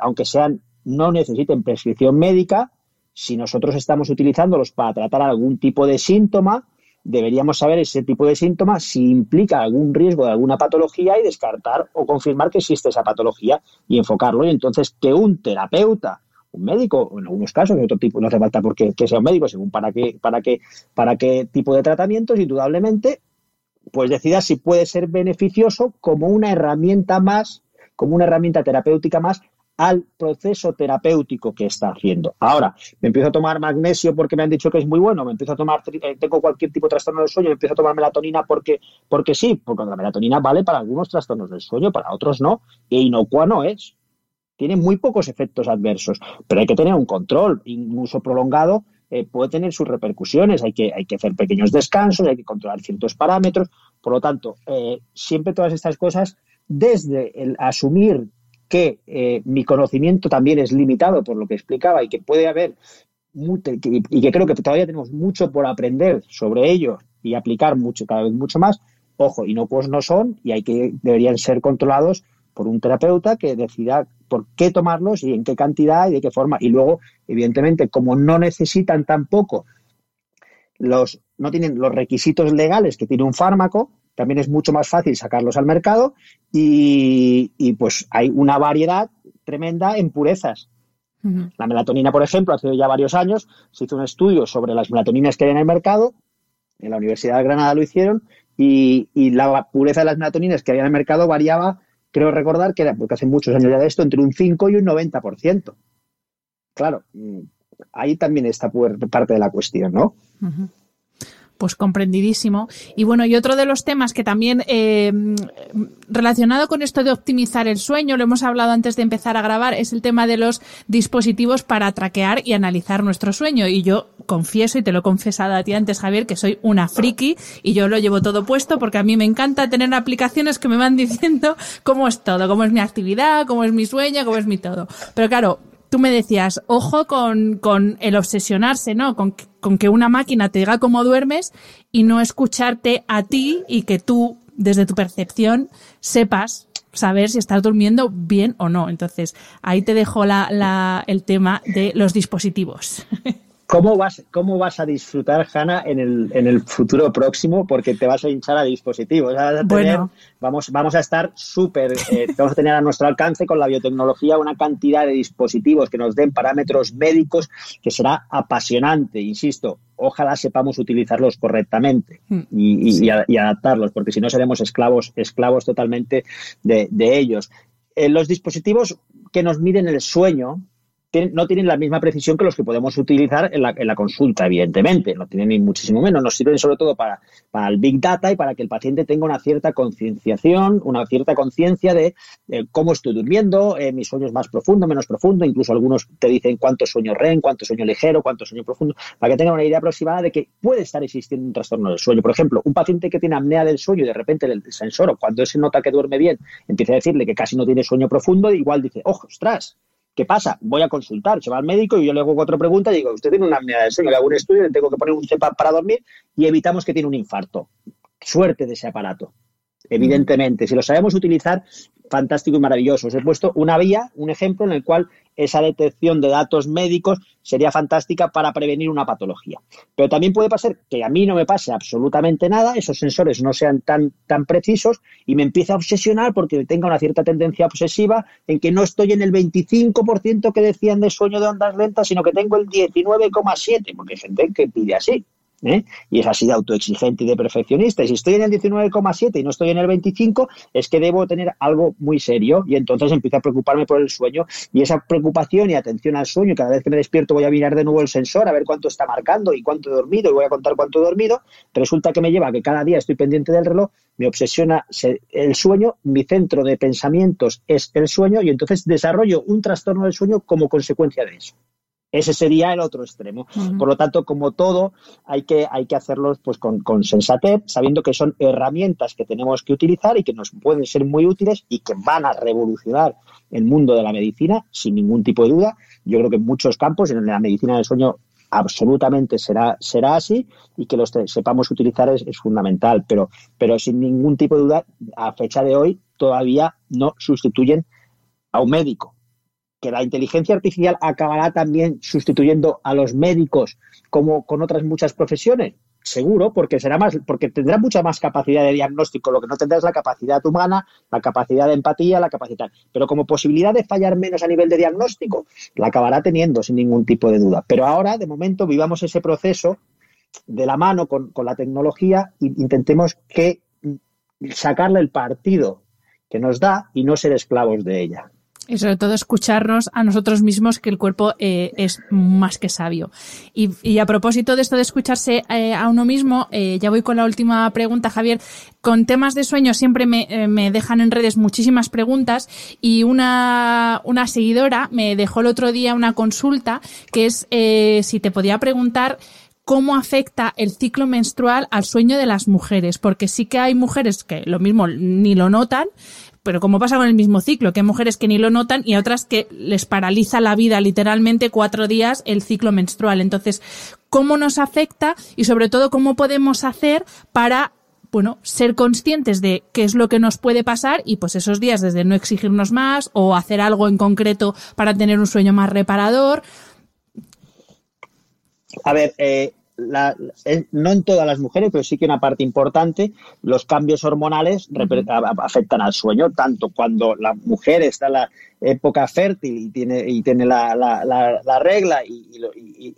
[0.00, 2.70] aunque sean no necesiten prescripción médica,
[3.12, 6.66] si nosotros estamos utilizándolos para tratar algún tipo de síntoma,
[7.04, 11.90] deberíamos saber ese tipo de síntoma si implica algún riesgo de alguna patología y descartar
[11.92, 14.44] o confirmar que existe esa patología y enfocarlo.
[14.44, 16.20] Y entonces que un terapeuta
[16.52, 19.24] un médico, en algunos casos, en otro tipo, no hace falta porque que sea un
[19.24, 20.60] médico, según para qué, para qué,
[20.94, 23.20] para qué tipo de tratamientos, indudablemente,
[23.92, 27.62] pues decida si puede ser beneficioso como una herramienta más,
[27.96, 29.40] como una herramienta terapéutica más
[29.76, 32.34] al proceso terapéutico que está haciendo.
[32.38, 35.30] Ahora, me empiezo a tomar magnesio porque me han dicho que es muy bueno, me
[35.30, 37.94] empiezo a tomar, eh, tengo cualquier tipo de trastorno del sueño, me empiezo a tomar
[37.94, 38.78] melatonina porque,
[39.08, 43.00] porque sí, porque la melatonina vale para algunos trastornos del sueño, para otros no, e
[43.00, 43.96] inocua no es
[44.60, 47.62] tiene muy pocos efectos adversos, pero hay que tener un control.
[47.64, 52.28] Un uso prolongado eh, puede tener sus repercusiones, hay que, hay que hacer pequeños descansos,
[52.28, 53.70] hay que controlar ciertos parámetros.
[54.02, 56.36] Por lo tanto, eh, siempre todas estas cosas,
[56.68, 58.28] desde el asumir
[58.68, 62.74] que eh, mi conocimiento también es limitado por lo que explicaba y que puede haber
[63.32, 68.24] y que creo que todavía tenemos mucho por aprender sobre ello y aplicar mucho cada
[68.24, 68.80] vez mucho más
[69.16, 72.24] ojo inocuos no son y hay que deberían ser controlados
[72.60, 76.30] por un terapeuta que decida por qué tomarlos y en qué cantidad y de qué
[76.30, 76.58] forma.
[76.60, 79.64] Y luego, evidentemente, como no necesitan tampoco
[80.78, 85.16] los, no tienen los requisitos legales que tiene un fármaco, también es mucho más fácil
[85.16, 86.12] sacarlos al mercado
[86.52, 89.08] y, pues hay una variedad
[89.44, 90.68] tremenda en purezas.
[91.56, 95.38] La melatonina, por ejemplo, hace ya varios años se hizo un estudio sobre las melatoninas
[95.38, 96.12] que hay en el mercado,
[96.78, 98.22] en la Universidad de Granada lo hicieron,
[98.58, 101.80] y, y la pureza de las melatoninas que había en el mercado variaba
[102.10, 104.76] creo recordar que era, porque hace muchos años ya de esto, entre un 5 y
[104.76, 105.74] un 90%.
[106.74, 107.40] Claro, mm,
[107.92, 108.70] ahí también está
[109.10, 110.14] parte de la cuestión, ¿no?
[111.60, 112.70] Pues comprendidísimo.
[112.96, 115.12] Y bueno, y otro de los temas que también eh,
[116.08, 119.74] relacionado con esto de optimizar el sueño, lo hemos hablado antes de empezar a grabar,
[119.74, 123.68] es el tema de los dispositivos para traquear y analizar nuestro sueño.
[123.68, 126.88] Y yo confieso, y te lo he confesado a ti antes, Javier, que soy una
[126.88, 130.68] friki y yo lo llevo todo puesto porque a mí me encanta tener aplicaciones que
[130.68, 134.38] me van diciendo cómo es todo, cómo es mi actividad, cómo es mi sueño, cómo
[134.38, 134.88] es mi todo.
[135.12, 139.14] Pero claro, tú me decías, ojo con, con el obsesionarse, ¿no?
[139.14, 141.52] Con, con que una máquina te diga cómo duermes
[141.92, 145.68] y no escucharte a ti y que tú, desde tu percepción,
[146.00, 148.88] sepas saber si estás durmiendo bien o no.
[148.88, 153.06] Entonces, ahí te dejo la, la, el tema de los dispositivos.
[153.70, 157.68] ¿Cómo vas, ¿Cómo vas a disfrutar, Hanna, en el, en el futuro próximo?
[157.68, 159.32] Porque te vas a hinchar a dispositivos.
[160.40, 164.38] vamos, vamos a estar súper, eh, vamos a tener a nuestro alcance con la biotecnología
[164.38, 167.48] una cantidad de dispositivos que nos den parámetros médicos
[167.80, 169.78] que será apasionante, insisto.
[169.94, 172.40] Ojalá sepamos utilizarlos correctamente mm.
[172.50, 176.24] y, y, adaptarlos, porque si no seremos esclavos, esclavos totalmente
[176.64, 177.52] de, de ellos.
[177.94, 178.98] Eh, los dispositivos
[179.30, 180.60] que nos miden el sueño,
[181.32, 184.46] no tienen la misma precisión que los que podemos utilizar en la, en la consulta,
[184.46, 185.14] evidentemente.
[185.14, 186.22] No tienen ni muchísimo menos.
[186.22, 187.20] Nos sirven sobre todo para,
[187.68, 191.94] el Big Data y para que el paciente tenga una cierta concienciación, una cierta conciencia
[191.94, 192.14] de
[192.70, 195.44] cómo estoy durmiendo, eh, mi sueño es más profundo, menos profundo.
[195.44, 199.38] Incluso algunos te dicen cuánto sueño REM, cuánto sueño ligero, cuánto sueño profundo, para que
[199.38, 202.22] tenga una idea aproximada de que puede estar existiendo un trastorno del sueño.
[202.22, 205.44] Por ejemplo, un paciente que tiene apnea del sueño y de repente el sensor, cuando
[205.44, 206.38] se nota que duerme bien,
[206.68, 209.76] empieza a decirle que casi no tiene sueño profundo, igual dice, ojo, ostras,
[210.20, 210.58] ¿Qué pasa?
[210.60, 213.14] Voy a consultar, se va al médico y yo le hago cuatro preguntas y digo,
[213.14, 215.26] usted tiene una apnea del sueño, le hago un estudio, le tengo que poner un
[215.26, 216.04] CEPAP para dormir
[216.36, 217.70] y evitamos que tiene un infarto.
[218.20, 219.32] Suerte de ese aparato.
[219.88, 221.64] Evidentemente, si lo sabemos utilizar,
[222.10, 223.06] fantástico y maravilloso.
[223.06, 227.18] Os he puesto una vía, un ejemplo en el cual esa detección de datos médicos
[227.42, 229.58] sería fantástica para prevenir una patología.
[229.96, 233.52] Pero también puede pasar que a mí no me pase absolutamente nada, esos sensores no
[233.52, 238.26] sean tan, tan precisos y me empiece a obsesionar porque tenga una cierta tendencia obsesiva
[238.46, 242.22] en que no estoy en el 25% que decían de sueño de ondas lentas, sino
[242.22, 245.24] que tengo el 19,7%, porque hay gente que pide así.
[245.62, 245.84] ¿Eh?
[246.10, 248.02] y es así de autoexigente y de perfeccionista.
[248.02, 251.26] Y si estoy en el 19,7 y no estoy en el 25, es que debo
[251.26, 255.70] tener algo muy serio y entonces empiezo a preocuparme por el sueño y esa preocupación
[255.70, 258.08] y atención al sueño, cada vez que me despierto voy a mirar de nuevo el
[258.08, 261.00] sensor a ver cuánto está marcando y cuánto he dormido y voy a contar cuánto
[261.00, 261.42] he dormido,
[261.74, 264.86] resulta que me lleva que cada día estoy pendiente del reloj, me obsesiona
[265.30, 270.12] el sueño, mi centro de pensamientos es el sueño y entonces desarrollo un trastorno del
[270.12, 271.54] sueño como consecuencia de eso.
[272.12, 273.46] Ese sería el otro extremo.
[273.78, 274.92] Por lo tanto, como todo,
[275.24, 279.62] hay que, hay que hacerlo pues, con, con, sensatez, sabiendo que son herramientas que tenemos
[279.62, 283.14] que utilizar y que nos pueden ser muy útiles y que van a revolucionar
[283.50, 285.76] el mundo de la medicina, sin ningún tipo de duda.
[286.04, 288.16] Yo creo que en muchos campos, en la medicina del sueño,
[288.50, 294.00] absolutamente será, será así y que los sepamos utilizar es, es fundamental, pero, pero sin
[294.00, 294.84] ningún tipo de duda,
[295.16, 297.86] a fecha de hoy, todavía no sustituyen
[298.50, 299.14] a un médico
[299.80, 303.78] que la inteligencia artificial acabará también sustituyendo a los médicos
[304.10, 305.74] como con otras muchas profesiones.
[306.02, 309.30] Seguro, porque será más, porque tendrá mucha más capacidad de diagnóstico.
[309.30, 312.70] Lo que no tendrá es la capacidad humana, la capacidad de empatía, la capacidad.
[312.90, 317.04] Pero como posibilidad de fallar menos a nivel de diagnóstico, la acabará teniendo sin ningún
[317.04, 317.64] tipo de duda.
[317.66, 319.76] Pero ahora, de momento, vivamos ese proceso
[320.46, 323.60] de la mano con, con la tecnología e intentemos que
[324.50, 325.82] sacarle el partido
[326.30, 328.30] que nos da y no ser esclavos de ella.
[328.68, 333.10] Y sobre todo escucharnos a nosotros mismos, que el cuerpo eh, es más que sabio.
[333.52, 337.16] Y, a propósito de esto de escucharse eh, a uno mismo, eh, ya voy con
[337.16, 338.40] la última pregunta, Javier.
[338.80, 342.48] Con temas de sueño siempre me, me dejan en redes muchísimas preguntas
[342.80, 346.80] y una, una seguidora me dejó el otro día una consulta
[347.12, 347.46] que es
[348.06, 349.18] si te podía preguntar
[349.70, 354.24] cómo afecta el ciclo menstrual al sueño de las mujeres, porque sí que hay mujeres
[354.24, 355.86] que lo mismo ni lo notan,
[356.42, 358.96] pero como pasa con el mismo ciclo, que hay mujeres que ni lo notan y
[358.96, 363.20] otras que les paraliza la vida literalmente cuatro días el ciclo menstrual.
[363.20, 363.62] Entonces,
[364.08, 367.72] ¿cómo nos afecta y sobre todo cómo podemos hacer para
[368.12, 371.80] bueno, ser conscientes de qué es lo que nos puede pasar y pues esos días
[371.80, 376.42] desde no exigirnos más o hacer algo en concreto para tener un sueño más reparador.
[378.84, 379.52] A ver, eh,
[380.72, 383.12] no en todas las mujeres, pero sí que una parte importante,
[383.42, 384.68] los cambios hormonales
[385.38, 390.22] afectan al sueño, tanto cuando la mujer está en la época fértil y tiene, y
[390.22, 392.30] tiene la, la, regla y,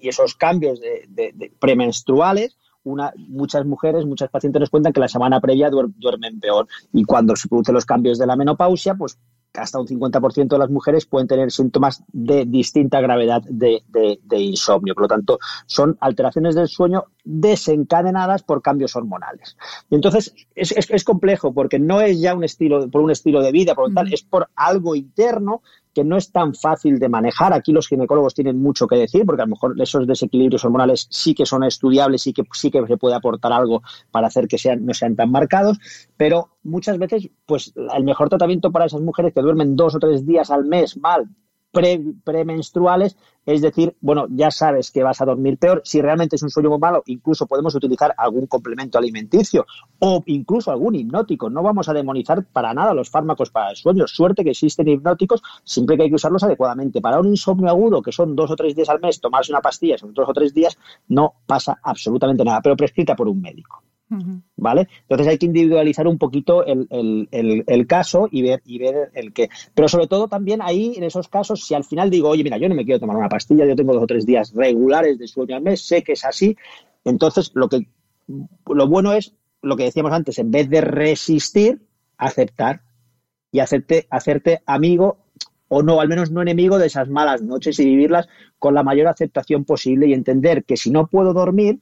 [0.00, 5.70] esos cambios de, premenstruales, una, muchas mujeres, muchas pacientes nos cuentan que la semana previa
[5.70, 6.66] duermen peor.
[6.92, 9.18] Y cuando se producen los cambios de la menopausia, pues
[9.54, 13.82] hasta un 50% de las mujeres pueden tener síntomas de distinta gravedad de,
[14.30, 14.94] insomnio.
[14.94, 19.56] Por lo tanto, son alteraciones del sueño desencadenadas por cambios hormonales.
[19.90, 23.74] Y entonces es, complejo porque no es ya un estilo, por un estilo de vida,
[23.74, 24.12] por lo mm.
[24.12, 25.62] es por algo interno
[25.94, 27.52] que no es tan fácil de manejar.
[27.52, 31.34] Aquí los ginecólogos tienen mucho que decir, porque a lo mejor esos desequilibrios hormonales sí
[31.34, 34.84] que son estudiables, sí que, sí que se puede aportar algo para hacer que sean,
[34.84, 35.78] no sean tan marcados,
[36.16, 40.26] pero muchas veces, pues el mejor tratamiento para esas mujeres que duermen dos o tres
[40.26, 41.28] días al mes mal,
[41.72, 45.82] premenstruales, es decir, bueno, ya sabes que vas a dormir peor.
[45.84, 49.66] Si realmente es un sueño muy malo, incluso podemos utilizar algún complemento alimenticio
[49.98, 51.50] o incluso algún hipnótico.
[51.50, 54.06] No vamos a demonizar para nada los fármacos para el sueño.
[54.06, 57.00] Suerte que existen hipnóticos, siempre que hay que usarlos adecuadamente.
[57.00, 59.98] Para un insomnio agudo, que son dos o tres días al mes, tomarse una pastilla,
[59.98, 63.82] son dos o tres días, no pasa absolutamente nada, pero prescrita por un médico.
[64.56, 64.88] ¿Vale?
[65.02, 69.48] Entonces hay que individualizar un poquito el, caso y ver, y ver el que.
[69.74, 72.68] Pero sobre todo también ahí, en esos casos, si al final digo, oye, mira, yo
[72.68, 75.56] no me quiero tomar una pastilla, yo tengo dos o tres días regulares de sueño
[75.56, 76.56] al mes, sé que es así,
[77.04, 77.86] entonces lo que
[78.66, 81.82] lo bueno es lo que decíamos antes, en vez de resistir,
[82.16, 82.82] aceptar
[83.50, 85.18] y hacerte, hacerte amigo
[85.68, 89.08] o no, al menos no enemigo de esas malas noches y vivirlas con la mayor
[89.08, 91.80] aceptación posible y entender que si no puedo dormir,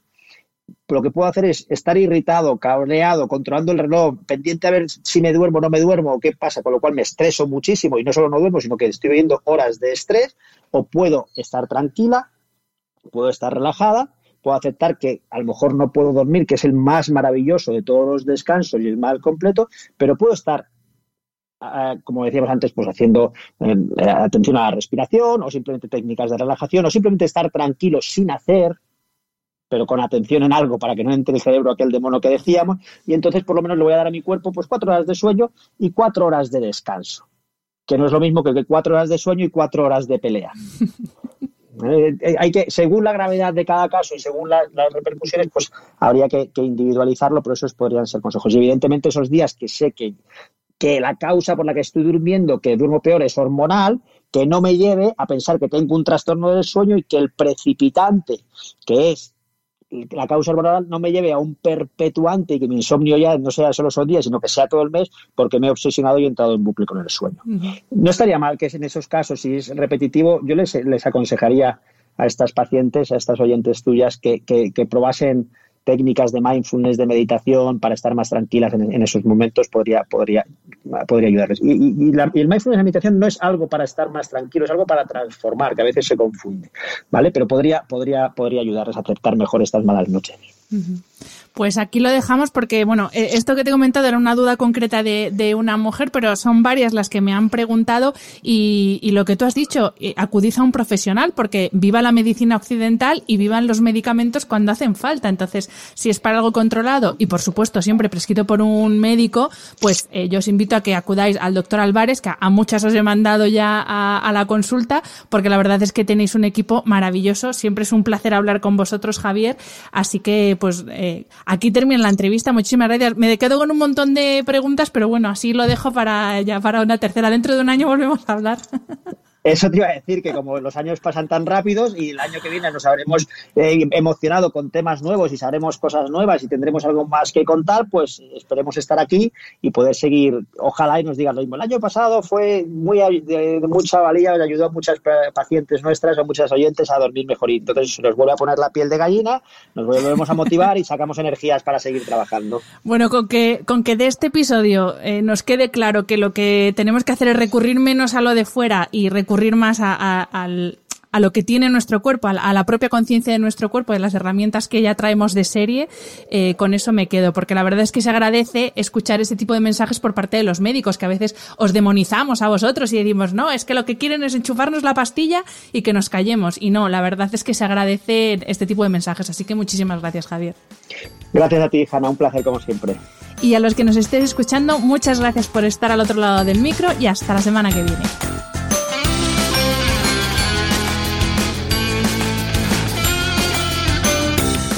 [0.87, 5.21] lo que puedo hacer es estar irritado, cabreado, controlando el reloj, pendiente a ver si
[5.21, 7.97] me duermo o no me duermo o qué pasa, con lo cual me estreso muchísimo
[7.97, 10.37] y no solo no duermo, sino que estoy viviendo horas de estrés,
[10.71, 12.31] o puedo estar tranquila,
[13.11, 16.73] puedo estar relajada, puedo aceptar que a lo mejor no puedo dormir, que es el
[16.73, 20.67] más maravilloso de todos los descansos y el más completo, pero puedo estar
[21.59, 23.75] ah, como decíamos antes, pues haciendo eh,
[24.09, 28.77] atención a la respiración o simplemente técnicas de relajación o simplemente estar tranquilo sin hacer,
[29.71, 32.79] pero con atención en algo para que no entre el cerebro aquel demonio que decíamos,
[33.05, 35.07] y entonces por lo menos le voy a dar a mi cuerpo pues cuatro horas
[35.07, 37.29] de sueño y cuatro horas de descanso,
[37.87, 40.51] que no es lo mismo que cuatro horas de sueño y cuatro horas de pelea.
[41.85, 45.71] Eh, eh, hay que, según la gravedad de cada caso y según las repercusiones, pues
[45.99, 48.53] habría que, individualizarlo, pero esos podrían ser consejos.
[48.53, 50.13] Y evidentemente esos días que sé que,
[50.77, 54.01] que la causa por la que estoy durmiendo, que duermo peor, es hormonal,
[54.31, 57.31] que no me lleve a pensar que tengo un trastorno del sueño y que el
[57.31, 58.41] precipitante,
[58.85, 59.33] que es
[59.91, 63.51] la causa hormonal no me lleve a un perpetuante y que mi insomnio ya no
[63.51, 66.23] sea solo son días, sino que sea todo el mes, porque me he obsesionado y
[66.23, 67.41] he entrado en bucle con el sueño.
[67.91, 71.79] No estaría mal que en esos casos, si es repetitivo, yo les, les aconsejaría
[72.17, 75.49] a estas pacientes, a estas oyentes tuyas, que, que probasen
[75.83, 80.45] técnicas de mindfulness, de meditación, para estar más tranquilas en, esos momentos, podría, podría,
[81.07, 81.59] podría ayudarles.
[81.61, 84.71] Y, y, la, el mindfulness de meditación no es algo para estar más tranquilo, es
[84.71, 86.69] algo para transformar, que a veces se confunde,
[87.09, 87.31] ¿vale?
[87.31, 90.37] Pero podría, podría, podría ayudarles a aceptar mejor estas malas noches.
[91.53, 94.55] Pues aquí lo dejamos porque, bueno, eh, esto que te he comentado era una duda
[94.55, 99.35] concreta de, una mujer, pero son varias las que me han preguntado y, lo que
[99.35, 103.67] tú has dicho, eh, acudís a un profesional porque viva la medicina occidental y vivan
[103.67, 105.27] los medicamentos cuando hacen falta.
[105.27, 109.49] Entonces, si es para algo controlado y, por supuesto, siempre prescrito por un médico,
[109.81, 112.93] pues eh, yo os invito a que acudáis al doctor Álvarez, que a, muchas os
[112.93, 117.51] he mandado ya a, la consulta, porque la verdad es que tenéis un equipo maravilloso.
[117.51, 119.57] Siempre es un placer hablar con vosotros, Javier.
[119.91, 120.85] Así que, pues,
[121.45, 122.51] aquí termina la entrevista.
[122.51, 123.15] Muchísimas gracias.
[123.17, 126.81] Me quedo con un montón de preguntas, pero bueno, así lo dejo para ya para
[126.81, 127.29] una tercera.
[127.29, 128.59] Dentro de un año volvemos a hablar.
[129.43, 132.39] Eso te iba a decir que como los años pasan tan rápidos y el año
[132.41, 136.85] que viene nos habremos eh, emocionado con temas nuevos y sabremos cosas nuevas y tendremos
[136.85, 140.41] algo más que contar, pues esperemos estar aquí y poder seguir.
[140.59, 141.55] Ojalá y nos digan lo mismo.
[141.55, 144.99] El año pasado fue muy de, mucha valía, ayudó a muchas
[145.33, 148.69] pacientes nuestras o muchas oyentes a dormir mejor y entonces nos vuelve a poner la
[148.69, 149.41] piel de gallina,
[149.73, 152.61] nos volvemos a motivar y sacamos energías para seguir trabajando.
[152.83, 156.73] Bueno, con que con que de este episodio eh, nos quede claro que lo que
[156.75, 159.95] tenemos que hacer es recurrir menos a lo de fuera y recurrir recurrir más a,
[159.95, 160.77] a, al,
[161.11, 164.13] a lo que tiene nuestro cuerpo, a, la propia conciencia de nuestro cuerpo, de las
[164.13, 165.89] herramientas que ya traemos de serie,
[166.29, 169.53] eh, con eso me quedo, porque la verdad es que se agradece escuchar ese tipo
[169.53, 172.97] de mensajes por parte de los médicos, que a veces os demonizamos a vosotros y
[172.97, 176.57] decimos, no, es que lo que quieren es enchufarnos la pastilla y que nos callemos.
[176.59, 179.29] Y no, la verdad es que se agradece este tipo de mensajes.
[179.29, 180.55] Así que muchísimas gracias, Javier.
[181.33, 182.95] Gracias a ti, Hanna, un placer como siempre.
[183.41, 186.59] Y a los que nos estéis escuchando, muchas gracias por estar al otro lado del
[186.59, 188.60] micro y hasta la semana que viene.